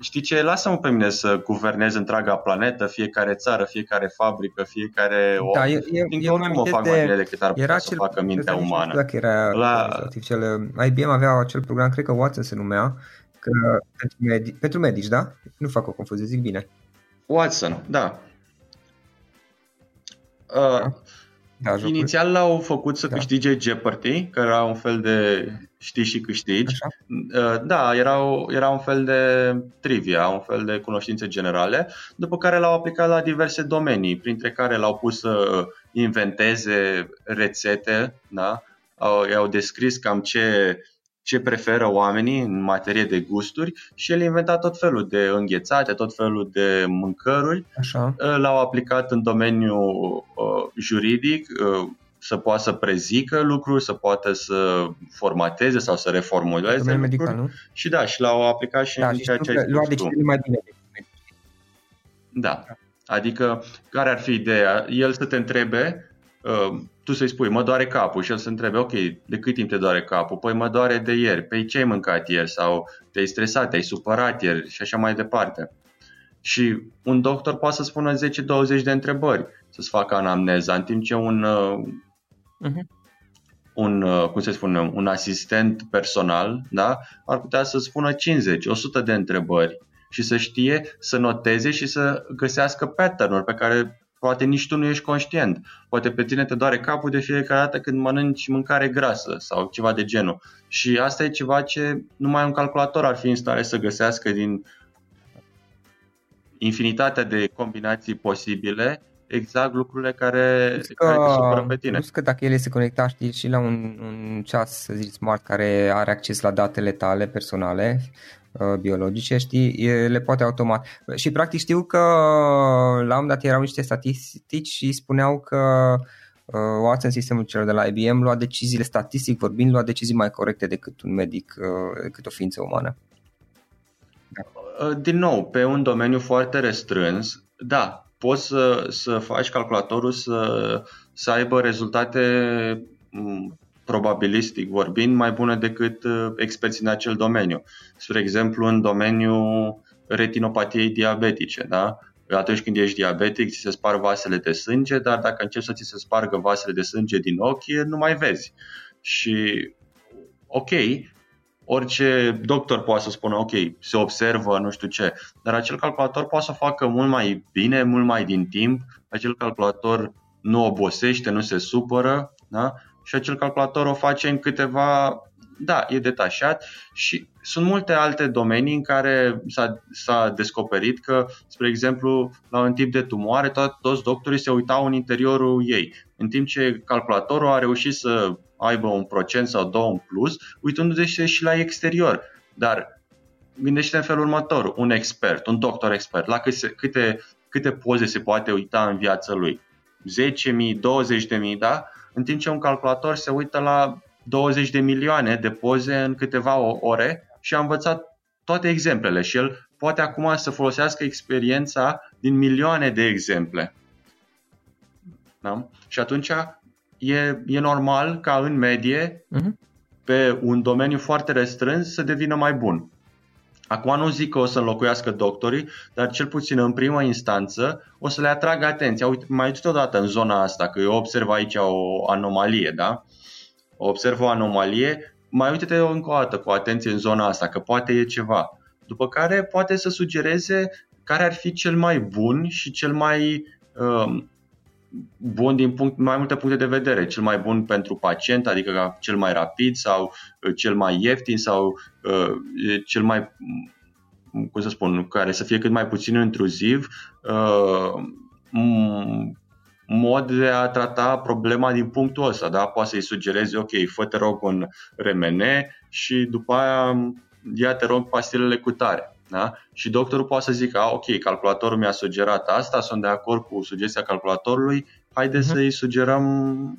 știi 0.00 0.20
ce, 0.20 0.42
lasă-mă 0.42 0.78
pe 0.78 0.90
mine 0.90 1.10
să 1.10 1.42
guvernez 1.44 1.94
întreaga 1.94 2.36
planetă, 2.36 2.86
fiecare 2.86 3.34
țară, 3.34 3.64
fiecare 3.64 4.06
fabrică, 4.06 4.62
fiecare 4.62 5.36
om. 5.40 5.52
Da, 5.54 5.68
eu, 5.68 5.80
eu, 5.92 6.06
eu 6.20 6.34
oricum 6.34 6.56
o 6.56 6.64
fac 6.64 6.82
de, 6.82 6.90
mai 6.90 7.00
bine 7.00 7.16
decât 7.16 7.42
ar 7.42 7.52
putea 7.52 7.78
să 7.78 7.94
facă 7.94 8.22
mintea 8.22 8.54
umană. 8.54 8.94
Dacă 8.94 9.16
era 9.16 9.50
la... 9.50 9.84
artificială, 9.84 10.70
IBM 10.86 11.08
avea 11.08 11.38
acel 11.38 11.64
program, 11.64 11.90
cred 11.90 12.04
că 12.04 12.12
Watson 12.12 12.42
se 12.42 12.54
numea, 12.54 12.96
că 13.38 13.50
pentru, 13.96 14.18
medici, 14.20 14.56
pentru 14.60 14.78
medici, 14.78 15.06
da? 15.06 15.32
Nu 15.56 15.68
fac 15.68 15.86
o 15.86 15.92
confuzie, 15.92 16.24
zic 16.24 16.40
bine. 16.40 16.68
Watson, 17.26 17.84
da. 17.86 18.18
Uh, 20.54 20.80
da, 20.80 20.94
inițial 21.84 22.32
l-au 22.32 22.58
făcut 22.58 22.96
să 22.96 23.06
da. 23.06 23.14
câștige 23.14 23.56
Jeopardy, 23.58 24.24
care 24.24 24.46
era 24.46 24.62
un 24.62 24.74
fel 24.74 25.00
de 25.00 25.48
știi 25.78 26.04
și 26.04 26.20
câștigi. 26.20 26.74
Așa. 26.74 26.88
Uh, 27.40 27.62
da, 27.66 27.94
era, 27.94 28.18
era 28.48 28.68
un 28.68 28.78
fel 28.78 29.04
de 29.04 29.54
trivia, 29.80 30.28
un 30.28 30.40
fel 30.40 30.64
de 30.64 30.78
cunoștințe 30.78 31.28
generale, 31.28 31.88
după 32.16 32.36
care 32.36 32.58
l-au 32.58 32.74
aplicat 32.74 33.08
la 33.08 33.20
diverse 33.20 33.62
domenii, 33.62 34.16
printre 34.16 34.52
care 34.52 34.76
l-au 34.76 34.96
pus 34.96 35.18
să 35.18 35.64
inventeze 35.92 37.08
rețete, 37.24 38.14
da? 38.28 38.62
au, 39.00 39.24
i-au 39.24 39.46
descris 39.46 39.96
cam 39.96 40.20
ce, 40.20 40.76
ce 41.30 41.40
preferă 41.40 41.90
oamenii 41.92 42.40
în 42.40 42.62
materie 42.62 43.04
de 43.04 43.20
gusturi 43.20 43.72
și 43.94 44.12
el 44.12 44.20
a 44.20 44.24
inventat 44.24 44.60
tot 44.60 44.78
felul 44.78 45.08
de 45.08 45.30
înghețate, 45.34 45.92
tot 45.92 46.14
felul 46.14 46.48
de 46.52 46.84
mâncăruri. 46.88 47.64
Așa. 47.78 48.14
Uh, 48.18 48.36
l-au 48.36 48.58
aplicat 48.58 49.10
în 49.10 49.22
domeniul 49.22 50.24
uh, 50.34 50.72
juridic, 50.76 51.48
uh, 51.48 51.88
să 52.18 52.36
poată 52.36 52.62
să 52.62 52.72
prezică 52.72 53.40
lucruri, 53.40 53.82
să 53.82 53.92
poată 53.92 54.32
să 54.32 54.88
formateze 55.10 55.78
sau 55.78 55.96
să 55.96 56.10
reformuleze 56.10 56.76
lucruri. 56.76 56.98
Medical, 56.98 57.34
nu? 57.36 57.50
Și 57.72 57.88
da, 57.88 58.06
și 58.06 58.20
l-au 58.20 58.48
aplicat 58.48 58.86
și 58.86 58.98
da, 58.98 59.08
în 59.08 59.16
ceea 59.16 59.36
ce 59.36 59.50
ai 59.50 59.84
spus 59.84 59.96
tu. 59.96 60.24
mai 60.24 60.38
bine 60.42 60.58
Da. 62.30 62.64
Adică, 63.06 63.64
care 63.88 64.10
ar 64.10 64.18
fi 64.18 64.32
ideea? 64.32 64.86
El 64.88 65.12
să 65.12 65.24
te 65.24 65.36
întrebe, 65.36 66.09
uh, 66.42 66.80
tu 67.04 67.12
să-i 67.12 67.28
spui, 67.28 67.48
mă 67.48 67.62
doare 67.62 67.86
capul 67.86 68.22
și 68.22 68.30
el 68.30 68.36
să 68.36 68.48
întrebe, 68.48 68.78
ok, 68.78 68.92
de 69.26 69.38
cât 69.40 69.54
timp 69.54 69.68
te 69.68 69.76
doare 69.76 70.02
capul? 70.02 70.36
Păi 70.36 70.52
mă 70.52 70.68
doare 70.68 70.98
de 70.98 71.12
ieri, 71.12 71.42
pe 71.42 71.64
ce 71.64 71.78
ai 71.78 71.84
mâncat 71.84 72.28
ieri? 72.28 72.50
Sau 72.50 72.88
te-ai 73.12 73.26
stresat, 73.26 73.70
te-ai 73.70 73.82
supărat 73.82 74.42
ieri 74.42 74.68
și 74.68 74.82
așa 74.82 74.96
mai 74.96 75.14
departe. 75.14 75.70
Și 76.40 76.82
un 77.04 77.20
doctor 77.20 77.56
poate 77.56 77.76
să 77.76 77.82
spună 77.82 78.14
10-20 78.14 78.18
de 78.82 78.90
întrebări, 78.90 79.46
să-ți 79.68 79.88
facă 79.88 80.14
anamneza, 80.14 80.74
în 80.74 80.82
timp 80.82 81.02
ce 81.02 81.14
un, 81.14 81.46
uh-huh. 82.66 82.86
un 83.74 84.02
uh, 84.02 84.28
cum 84.28 84.40
se 84.40 84.50
spune, 84.50 84.90
un 84.94 85.06
asistent 85.06 85.82
personal 85.90 86.62
da, 86.70 86.98
ar 87.26 87.40
putea 87.40 87.62
să 87.62 87.78
spună 87.78 88.12
50-100 88.12 88.16
de 89.04 89.12
întrebări 89.12 89.78
și 90.10 90.22
să 90.22 90.36
știe, 90.36 90.96
să 90.98 91.18
noteze 91.18 91.70
și 91.70 91.86
să 91.86 92.26
găsească 92.36 92.86
pattern 92.86 93.44
pe 93.44 93.54
care 93.54 93.99
poate 94.20 94.44
nici 94.44 94.66
tu 94.66 94.76
nu 94.76 94.86
ești 94.86 95.04
conștient. 95.04 95.60
Poate 95.88 96.10
pe 96.10 96.24
tine 96.24 96.44
te 96.44 96.54
doare 96.54 96.80
capul 96.80 97.10
de 97.10 97.20
fiecare 97.20 97.60
dată 97.60 97.80
când 97.80 97.98
mănânci 97.98 98.48
mâncare 98.48 98.88
grasă 98.88 99.36
sau 99.38 99.68
ceva 99.72 99.92
de 99.92 100.04
genul. 100.04 100.40
Și 100.68 100.98
asta 101.02 101.24
e 101.24 101.28
ceva 101.28 101.62
ce 101.62 102.02
numai 102.16 102.44
un 102.44 102.52
calculator 102.52 103.04
ar 103.04 103.16
fi 103.16 103.28
în 103.28 103.36
stare 103.36 103.62
să 103.62 103.76
găsească 103.76 104.30
din 104.30 104.64
infinitatea 106.58 107.22
de 107.22 107.46
combinații 107.46 108.14
posibile 108.14 109.02
exact 109.26 109.74
lucrurile 109.74 110.12
care, 110.12 110.78
că, 110.94 111.04
care 111.04 111.16
te 111.16 111.32
supără 111.32 111.64
pe 111.68 111.76
tine. 111.76 111.96
Plus 111.96 112.10
că 112.10 112.20
dacă 112.20 112.44
el 112.44 112.58
se 112.58 112.68
conecta 112.68 113.08
știi, 113.08 113.32
și 113.32 113.48
la 113.48 113.58
un, 113.58 113.98
un 114.00 114.42
ceas, 114.42 114.70
să 114.70 114.92
zici, 114.94 115.12
smart 115.12 115.44
care 115.44 115.90
are 115.94 116.10
acces 116.10 116.40
la 116.40 116.50
datele 116.50 116.92
tale 116.92 117.26
personale, 117.26 118.00
uh, 118.00 118.39
biologice, 118.80 119.36
știi, 119.36 119.88
le 120.08 120.20
poate 120.20 120.42
automat. 120.42 120.86
Și 121.14 121.30
practic 121.30 121.60
știu 121.60 121.82
că 121.82 121.98
la 123.06 123.18
un 123.18 123.26
dat 123.26 123.44
erau 123.44 123.60
niște 123.60 123.82
statistici 123.82 124.68
și 124.68 124.92
spuneau 124.92 125.40
că 125.40 125.94
uh, 126.44 126.54
Watson, 126.82 127.10
sistemul 127.10 127.42
celor 127.42 127.66
de 127.66 127.72
la 127.72 127.84
IBM, 127.84 128.22
lua 128.22 128.34
deciziile 128.34 128.82
statistic 128.82 129.38
vorbind, 129.38 129.70
lua 129.70 129.82
decizii 129.82 130.14
mai 130.14 130.30
corecte 130.30 130.66
decât 130.66 131.02
un 131.02 131.14
medic, 131.14 131.54
uh, 131.58 132.02
decât 132.02 132.26
o 132.26 132.30
ființă 132.30 132.62
umană. 132.62 132.96
Da. 134.28 134.92
Din 134.94 135.18
nou, 135.18 135.44
pe 135.44 135.64
un 135.64 135.82
domeniu 135.82 136.18
foarte 136.18 136.58
restrâns, 136.58 137.44
da, 137.56 138.06
poți 138.18 138.46
să, 138.46 138.86
să 138.88 139.18
faci 139.18 139.50
calculatorul 139.50 140.12
să, 140.12 140.82
să 141.12 141.30
aibă 141.30 141.60
rezultate 141.60 142.20
probabilistic 143.90 144.68
vorbind 144.68 145.16
mai 145.16 145.32
bune 145.32 145.56
decât 145.56 146.04
uh, 146.04 146.32
experții 146.36 146.84
în 146.84 146.90
acel 146.90 147.14
domeniu. 147.14 147.62
Spre 147.96 148.18
exemplu, 148.18 148.66
în 148.66 148.80
domeniul 148.80 149.80
retinopatiei 150.06 150.90
diabetice, 150.90 151.66
da? 151.68 151.98
Atunci 152.28 152.62
când 152.62 152.76
ești 152.76 152.96
diabetic, 152.96 153.50
ți 153.50 153.58
se 153.58 153.70
sparg 153.70 154.00
vasele 154.00 154.36
de 154.36 154.52
sânge, 154.52 154.98
dar 154.98 155.18
dacă 155.18 155.42
începi 155.42 155.64
să 155.64 155.72
ți 155.72 155.84
se 155.84 155.98
spargă 155.98 156.36
vasele 156.36 156.72
de 156.72 156.82
sânge 156.82 157.18
din 157.18 157.38
ochi, 157.38 157.84
nu 157.86 157.96
mai 157.96 158.16
vezi. 158.16 158.52
Și 159.00 159.68
ok, 160.46 160.70
orice 161.64 162.40
doctor 162.44 162.82
poate 162.82 163.02
să 163.02 163.10
spună, 163.10 163.36
ok, 163.36 163.52
se 163.78 163.96
observă, 163.96 164.58
nu 164.58 164.70
știu 164.70 164.88
ce, 164.88 165.12
dar 165.42 165.54
acel 165.54 165.76
calculator 165.76 166.26
poate 166.26 166.44
să 166.44 166.50
o 166.50 166.66
facă 166.66 166.86
mult 166.86 167.08
mai 167.08 167.44
bine, 167.52 167.82
mult 167.82 168.04
mai 168.04 168.24
din 168.24 168.46
timp, 168.46 168.80
acel 169.08 169.34
calculator 169.36 170.12
nu 170.40 170.64
obosește, 170.64 171.30
nu 171.30 171.40
se 171.40 171.58
supără, 171.58 172.34
da? 172.48 172.74
Și 173.10 173.16
acel 173.16 173.36
calculator 173.36 173.86
o 173.86 173.94
face 173.94 174.28
în 174.28 174.38
câteva, 174.38 175.22
da, 175.58 175.86
e 175.88 175.98
detașat 175.98 176.64
și 176.92 177.28
sunt 177.42 177.66
multe 177.66 177.92
alte 177.92 178.26
domenii 178.26 178.74
în 178.74 178.82
care 178.82 179.42
s-a, 179.46 179.82
s-a 179.90 180.28
descoperit 180.36 181.00
că, 181.00 181.26
spre 181.46 181.68
exemplu, 181.68 182.30
la 182.50 182.60
un 182.60 182.72
tip 182.72 182.92
de 182.92 183.02
tumoare, 183.02 183.50
to- 183.50 183.80
toți 183.80 184.02
doctorii 184.02 184.38
se 184.38 184.50
uitau 184.50 184.86
în 184.86 184.92
interiorul 184.92 185.62
ei, 185.66 185.94
în 186.16 186.28
timp 186.28 186.46
ce 186.46 186.82
calculatorul 186.84 187.48
a 187.48 187.58
reușit 187.58 187.94
să 187.94 188.38
aibă 188.58 188.86
un 188.86 189.04
procent 189.04 189.48
sau 189.48 189.68
două 189.68 189.90
în 189.90 189.98
plus, 190.08 190.36
uitându-se 190.60 191.26
și 191.26 191.42
la 191.42 191.54
exterior. 191.54 192.22
Dar 192.54 193.02
gândește 193.54 193.96
în 193.96 194.02
felul 194.02 194.22
următor, 194.22 194.72
un 194.76 194.90
expert, 194.90 195.46
un 195.46 195.58
doctor 195.58 195.92
expert, 195.92 196.26
la 196.26 196.38
câte, 196.38 196.68
câte, 196.68 197.20
câte 197.48 197.72
poze 197.72 198.04
se 198.04 198.20
poate 198.20 198.52
uita 198.52 198.88
în 198.88 198.98
viața 198.98 199.34
lui? 199.34 199.60
10.000, 200.32 200.74
20.000, 201.52 201.58
da? 201.58 201.84
În 202.12 202.24
timp 202.24 202.40
ce 202.40 202.50
un 202.50 202.58
calculator 202.58 203.16
se 203.16 203.30
uită 203.30 203.58
la 203.58 203.98
20 204.22 204.70
de 204.70 204.80
milioane 204.80 205.36
de 205.36 205.50
poze 205.50 205.96
în 205.96 206.14
câteva 206.14 206.56
ore 206.80 207.28
și 207.40 207.54
a 207.54 207.58
învățat 207.58 208.18
toate 208.44 208.68
exemplele 208.68 209.20
și 209.20 209.36
el 209.36 209.68
poate 209.78 210.00
acum 210.00 210.36
să 210.36 210.50
folosească 210.50 211.04
experiența 211.04 212.00
din 212.18 212.38
milioane 212.38 212.90
de 212.90 213.04
exemple. 213.04 213.74
Da? 215.40 215.68
Și 215.88 216.00
atunci 216.00 216.32
e, 216.98 217.38
e 217.46 217.58
normal 217.58 218.20
ca 218.20 218.36
în 218.36 218.56
medie, 218.58 219.24
uh-huh. 219.36 219.52
pe 220.04 220.38
un 220.42 220.62
domeniu 220.62 220.98
foarte 220.98 221.32
restrâns, 221.32 221.92
să 221.92 222.02
devină 222.02 222.34
mai 222.34 222.52
bun. 222.52 222.90
Acum 223.70 223.96
nu 223.96 224.08
zic 224.08 224.28
că 224.28 224.38
o 224.38 224.46
să 224.46 224.58
înlocuiască 224.58 225.10
doctorii, 225.10 225.68
dar 225.94 226.10
cel 226.10 226.26
puțin 226.26 226.58
în 226.58 226.72
prima 226.72 227.02
instanță 227.02 227.82
o 227.98 228.08
să 228.08 228.20
le 228.20 228.28
atragă 228.28 228.66
atenția. 228.66 229.06
Uite, 229.06 229.24
mai 229.28 229.46
uite 229.46 229.68
odată 229.68 230.00
în 230.00 230.06
zona 230.06 230.42
asta, 230.42 230.68
că 230.68 230.80
eu 230.80 230.92
observ 230.92 231.28
aici 231.28 231.54
o 231.54 232.10
anomalie, 232.10 232.72
da? 232.76 233.04
Observ 233.76 234.20
o 234.20 234.28
anomalie, 234.28 235.16
mai 235.28 235.50
uite-te 235.50 235.76
încă 235.76 236.10
o 236.10 236.12
dată 236.12 236.38
cu 236.38 236.50
atenție 236.50 236.90
în 236.90 236.98
zona 236.98 237.26
asta, 237.26 237.48
că 237.48 237.58
poate 237.58 237.92
e 237.92 238.04
ceva. 238.04 238.58
După 238.86 239.08
care 239.08 239.44
poate 239.44 239.76
să 239.76 239.88
sugereze 239.88 240.70
care 241.04 241.22
ar 241.22 241.32
fi 241.32 241.52
cel 241.52 241.76
mai 241.76 242.00
bun 242.00 242.48
și 242.48 242.70
cel 242.70 242.92
mai 242.92 243.44
uh, 243.74 244.22
bun 245.16 245.56
din 245.56 245.72
punct, 245.72 245.98
mai 245.98 246.16
multe 246.16 246.36
puncte 246.36 246.58
de 246.58 246.66
vedere. 246.66 247.06
Cel 247.06 247.22
mai 247.22 247.38
bun 247.38 247.64
pentru 247.64 247.94
pacient, 247.94 248.46
adică 248.46 248.96
cel 249.00 249.16
mai 249.16 249.32
rapid 249.32 249.74
sau 249.74 250.14
uh, 250.42 250.54
cel 250.56 250.74
mai 250.74 250.98
ieftin 251.00 251.38
sau 251.38 251.78
uh, 252.02 252.34
cel 252.86 253.02
mai, 253.02 253.32
cum 254.52 254.60
să 254.60 254.68
spun, 254.68 255.08
care 255.08 255.32
să 255.32 255.44
fie 255.44 255.58
cât 255.58 255.70
mai 255.70 255.88
puțin 255.88 256.14
intruziv, 256.14 256.88
uh, 257.22 258.02
mod 259.86 260.30
de 260.30 260.48
a 260.48 260.68
trata 260.68 261.18
problema 261.18 261.72
din 261.72 261.88
punctul 261.88 262.28
ăsta. 262.28 262.48
Da? 262.48 262.66
Poate 262.66 262.88
să-i 262.88 263.00
sugerezi, 263.00 263.56
ok, 263.56 263.70
fă 263.86 264.04
te 264.04 264.16
rog 264.16 264.42
un 264.42 264.66
RMN 264.96 265.42
și 265.88 266.26
după 266.30 266.52
aia 266.54 267.12
ia 267.54 267.74
te 267.74 267.86
rog 267.86 268.08
pastilele 268.08 268.56
cu 268.56 268.70
tare. 268.70 269.19
Da? 269.30 269.52
Și 269.72 269.90
doctorul 269.90 270.24
poate 270.24 270.44
să 270.44 270.52
zică, 270.52 270.80
ok, 270.92 271.18
calculatorul 271.18 271.78
mi-a 271.78 271.90
sugerat 271.90 272.48
asta, 272.48 272.80
sunt 272.80 273.02
de 273.02 273.08
acord 273.08 273.42
cu 273.42 273.62
sugestia 273.62 274.02
calculatorului, 274.02 274.86
haide 275.14 275.38
uh-huh. 275.38 275.42
să-i 275.42 275.70
sugerăm 275.70 276.78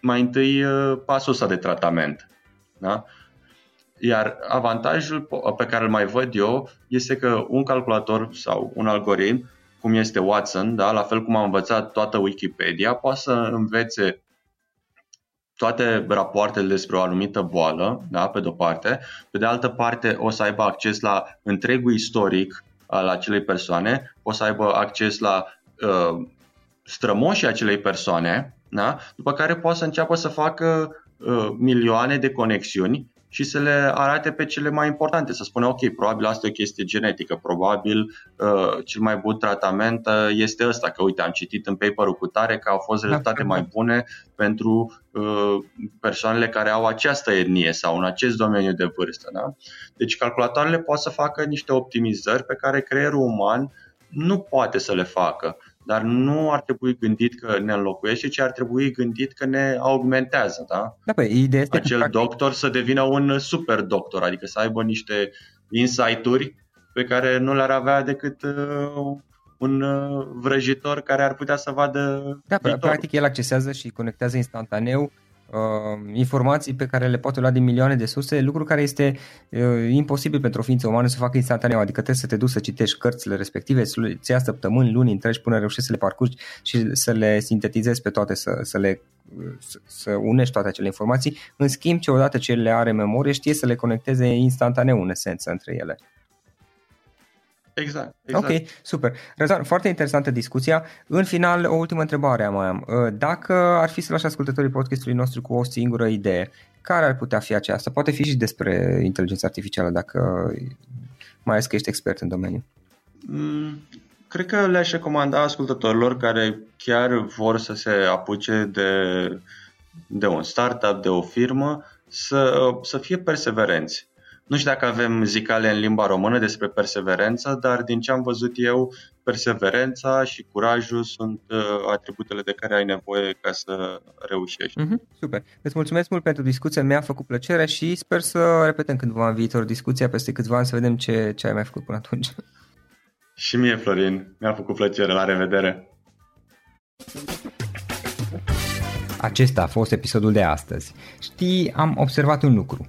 mai 0.00 0.20
întâi 0.20 0.64
uh, 0.64 0.98
pasul 1.06 1.32
ăsta 1.32 1.46
de 1.46 1.56
tratament. 1.56 2.28
Da? 2.78 3.04
Iar 3.98 4.38
avantajul 4.48 5.28
pe 5.56 5.66
care 5.66 5.84
îl 5.84 5.90
mai 5.90 6.06
văd 6.06 6.34
eu 6.34 6.70
este 6.88 7.16
că 7.16 7.44
un 7.48 7.62
calculator 7.62 8.28
sau 8.32 8.72
un 8.74 8.86
algoritm, 8.86 9.50
cum 9.80 9.94
este 9.94 10.18
Watson, 10.18 10.76
da, 10.76 10.92
la 10.92 11.02
fel 11.02 11.22
cum 11.22 11.36
a 11.36 11.44
învățat 11.44 11.92
toată 11.92 12.18
Wikipedia, 12.18 12.94
poate 12.94 13.18
să 13.18 13.32
învețe 13.32 14.23
toate 15.56 16.06
rapoartele 16.08 16.66
despre 16.66 16.96
o 16.96 17.02
anumită 17.02 17.42
boală, 17.42 18.04
da, 18.10 18.28
pe 18.28 18.40
de-o 18.40 18.50
parte. 18.50 19.00
Pe 19.30 19.38
de 19.38 19.46
altă 19.46 19.68
parte, 19.68 20.16
o 20.20 20.30
să 20.30 20.42
aibă 20.42 20.62
acces 20.62 21.00
la 21.00 21.24
întregul 21.42 21.92
istoric 21.92 22.64
al 22.86 23.08
acelei 23.08 23.42
persoane, 23.44 24.14
o 24.22 24.32
să 24.32 24.44
aibă 24.44 24.74
acces 24.74 25.18
la 25.18 25.44
uh, 25.80 26.26
strămoșii 26.82 27.46
acelei 27.46 27.78
persoane, 27.78 28.56
da? 28.68 28.98
după 29.16 29.32
care 29.32 29.56
poate 29.56 29.78
să 29.78 29.84
înceapă 29.84 30.14
să 30.14 30.28
facă 30.28 30.96
uh, 31.16 31.48
milioane 31.58 32.16
de 32.16 32.30
conexiuni 32.30 33.12
și 33.34 33.44
să 33.44 33.58
le 33.58 33.90
arate 33.94 34.32
pe 34.32 34.44
cele 34.44 34.70
mai 34.70 34.86
importante, 34.86 35.32
să 35.32 35.44
spună 35.44 35.66
ok, 35.66 35.88
probabil 35.88 36.24
asta 36.24 36.46
e 36.46 36.50
o 36.50 36.52
chestie 36.52 36.84
genetică, 36.84 37.38
probabil 37.42 38.00
uh, 38.38 38.84
cel 38.84 39.00
mai 39.00 39.16
bun 39.16 39.38
tratament 39.38 40.06
uh, 40.06 40.28
este 40.30 40.66
ăsta, 40.66 40.90
că 40.90 41.02
uite, 41.02 41.22
am 41.22 41.30
citit 41.30 41.66
în 41.66 41.76
paperul 41.76 42.14
cu 42.14 42.26
tare 42.26 42.58
că 42.58 42.70
au 42.70 42.78
fost 42.78 43.02
da. 43.02 43.08
rezultate 43.08 43.42
mai 43.42 43.62
bune 43.62 44.04
pentru 44.34 45.00
uh, 45.10 45.56
persoanele 46.00 46.48
care 46.48 46.70
au 46.70 46.86
această 46.86 47.32
etnie 47.32 47.72
sau 47.72 47.96
în 47.96 48.04
acest 48.04 48.36
domeniu 48.36 48.72
de 48.72 48.92
vârstă. 48.96 49.30
Da? 49.32 49.54
Deci 49.96 50.16
calculatoarele 50.16 50.78
pot 50.78 50.98
să 50.98 51.10
facă 51.10 51.44
niște 51.44 51.72
optimizări 51.72 52.44
pe 52.44 52.54
care 52.54 52.80
creierul 52.80 53.20
uman 53.20 53.72
nu 54.08 54.38
poate 54.38 54.78
să 54.78 54.94
le 54.94 55.02
facă 55.02 55.56
dar 55.86 56.02
nu 56.02 56.52
ar 56.52 56.60
trebui 56.60 56.96
gândit 56.98 57.40
că 57.40 57.58
ne 57.58 57.72
înlocuiește, 57.72 58.28
ci 58.28 58.40
ar 58.40 58.50
trebui 58.50 58.90
gândit 58.90 59.32
că 59.32 59.46
ne 59.46 59.76
augmentează. 59.80 60.64
Da? 60.68 60.96
Da, 61.04 61.12
păi, 61.12 61.42
ideea 61.42 61.62
este 61.62 61.76
Acel 61.76 62.02
că, 62.02 62.08
doctor 62.08 62.52
să 62.52 62.68
devină 62.68 63.02
un 63.02 63.38
super 63.38 63.80
doctor, 63.80 64.22
adică 64.22 64.46
să 64.46 64.58
aibă 64.58 64.82
niște 64.82 65.30
insight-uri 65.70 66.54
pe 66.92 67.04
care 67.04 67.38
nu 67.38 67.54
le-ar 67.54 67.70
avea 67.70 68.02
decât 68.02 68.42
uh, 68.42 69.16
un 69.58 69.80
uh, 69.80 70.26
vrăjitor 70.34 71.00
care 71.00 71.22
ar 71.22 71.34
putea 71.34 71.56
să 71.56 71.70
vadă 71.70 72.00
Da, 72.46 72.56
viitorul. 72.56 72.88
practic 72.88 73.12
el 73.12 73.24
accesează 73.24 73.72
și 73.72 73.88
conectează 73.88 74.36
instantaneu 74.36 75.12
uh, 75.54 76.12
informații 76.12 76.74
pe 76.74 76.86
care 76.86 77.08
le 77.08 77.18
poate 77.18 77.40
lua 77.40 77.50
din 77.50 77.64
milioane 77.64 77.96
de 77.96 78.06
surse, 78.06 78.40
lucru 78.40 78.64
care 78.64 78.82
este 78.82 79.16
uh, 79.48 79.60
imposibil 79.90 80.40
pentru 80.40 80.60
o 80.60 80.64
ființă 80.64 80.88
umană 80.88 81.06
să 81.06 81.16
facă 81.16 81.36
instantaneu, 81.36 81.78
adică 81.78 82.00
trebuie 82.00 82.16
să 82.16 82.26
te 82.26 82.36
duci 82.36 82.50
să 82.50 82.58
citești 82.58 82.98
cărțile 82.98 83.36
respective, 83.36 83.84
să 83.84 84.00
le 84.00 84.18
ia 84.28 84.38
săptămâni, 84.38 84.92
luni 84.92 85.12
întregi 85.12 85.40
până 85.40 85.58
reușești 85.58 85.84
să 85.84 85.92
le 85.92 85.98
parcurgi 85.98 86.36
și 86.62 86.94
să 86.94 87.12
le 87.12 87.40
sintetizezi 87.40 88.02
pe 88.02 88.10
toate, 88.10 88.34
să, 88.34 88.58
să 88.62 88.78
le 88.78 89.00
să, 89.58 89.78
să 89.86 90.10
unești 90.10 90.52
toate 90.52 90.68
acele 90.68 90.86
informații. 90.86 91.36
În 91.56 91.68
schimb, 91.68 92.00
ce 92.00 92.10
odată 92.10 92.38
ce 92.38 92.54
le 92.54 92.70
are 92.70 92.92
memorie, 92.92 93.32
știe 93.32 93.54
să 93.54 93.66
le 93.66 93.74
conecteze 93.74 94.26
instantaneu 94.26 95.02
în 95.02 95.10
esență 95.10 95.50
între 95.50 95.76
ele. 95.80 95.98
Exact, 97.74 98.14
exact. 98.24 98.50
Ok, 98.50 98.68
super. 98.82 99.16
Răzvan, 99.36 99.62
foarte 99.62 99.88
interesantă 99.88 100.30
discuția. 100.30 100.84
În 101.06 101.24
final, 101.24 101.64
o 101.64 101.74
ultimă 101.74 102.00
întrebare 102.00 102.48
mai 102.48 102.66
am. 102.66 102.84
Uh, 102.86 103.12
dacă 103.18 103.52
ar 103.54 103.88
fi 103.88 104.00
să 104.00 104.12
lași 104.12 104.26
ascultătorii 104.26 104.70
podcastului 104.70 105.16
nostru 105.16 105.42
cu 105.42 105.54
o 105.54 105.64
singură 105.64 106.06
idee, 106.06 106.50
care 106.80 107.04
ar 107.04 107.16
putea 107.16 107.38
fi 107.38 107.54
aceasta? 107.54 107.90
Poate 107.90 108.10
fi 108.10 108.24
și 108.24 108.36
despre 108.36 109.00
inteligența 109.02 109.46
artificială, 109.46 109.90
dacă 109.90 110.50
mai 111.42 111.54
ales 111.54 111.66
că 111.66 111.76
ești 111.76 111.88
expert 111.88 112.20
în 112.20 112.28
domeniu. 112.28 112.64
Mm, 113.26 113.80
cred 114.28 114.46
că 114.46 114.66
le-aș 114.66 114.90
recomanda 114.90 115.42
ascultătorilor 115.42 116.16
care 116.16 116.58
chiar 116.76 117.18
vor 117.18 117.58
să 117.58 117.74
se 117.74 117.90
apuce 117.90 118.70
de, 118.72 118.92
de 120.06 120.26
un 120.26 120.42
startup, 120.42 121.02
de 121.02 121.08
o 121.08 121.22
firmă, 121.22 121.84
să, 122.08 122.70
să 122.82 122.98
fie 122.98 123.18
perseverenți 123.18 124.08
nu 124.46 124.56
știu 124.56 124.70
dacă 124.70 124.86
avem 124.86 125.24
zicale 125.24 125.70
în 125.70 125.78
limba 125.78 126.06
română 126.06 126.38
despre 126.38 126.68
perseverență, 126.68 127.58
dar 127.60 127.82
din 127.82 128.00
ce 128.00 128.12
am 128.12 128.22
văzut 128.22 128.52
eu, 128.54 128.94
perseverența 129.22 130.24
și 130.24 130.46
curajul 130.52 131.02
sunt 131.02 131.40
uh, 131.50 131.58
atributele 131.92 132.42
de 132.42 132.52
care 132.52 132.74
ai 132.74 132.84
nevoie 132.84 133.32
ca 133.40 133.52
să 133.52 134.00
reușești. 134.28 134.82
Mm-hmm, 134.82 135.18
super. 135.20 135.42
Îți 135.62 135.74
mulțumesc 135.76 136.08
mult 136.10 136.22
pentru 136.22 136.42
discuție, 136.42 136.82
mi-a 136.82 137.00
făcut 137.00 137.26
plăcere 137.26 137.66
și 137.66 137.94
sper 137.94 138.20
să 138.20 138.62
repetăm 138.64 138.96
cândva 138.96 139.28
în 139.28 139.34
viitor 139.34 139.64
discuția 139.64 140.08
peste 140.08 140.32
câțiva 140.32 140.56
ani 140.56 140.66
să 140.66 140.74
vedem 140.74 140.96
ce, 140.96 141.32
ce 141.36 141.46
ai 141.46 141.52
mai 141.52 141.64
făcut 141.64 141.84
până 141.84 141.98
atunci. 141.98 142.34
Și 143.36 143.56
mie, 143.56 143.76
Florin, 143.76 144.36
mi-a 144.38 144.52
făcut 144.52 144.74
plăcere. 144.74 145.12
La 145.12 145.24
revedere! 145.24 145.88
Acesta 149.20 149.62
a 149.62 149.66
fost 149.66 149.92
episodul 149.92 150.32
de 150.32 150.42
astăzi. 150.42 150.94
Știi, 151.20 151.72
am 151.72 151.94
observat 151.96 152.42
un 152.42 152.54
lucru. 152.54 152.88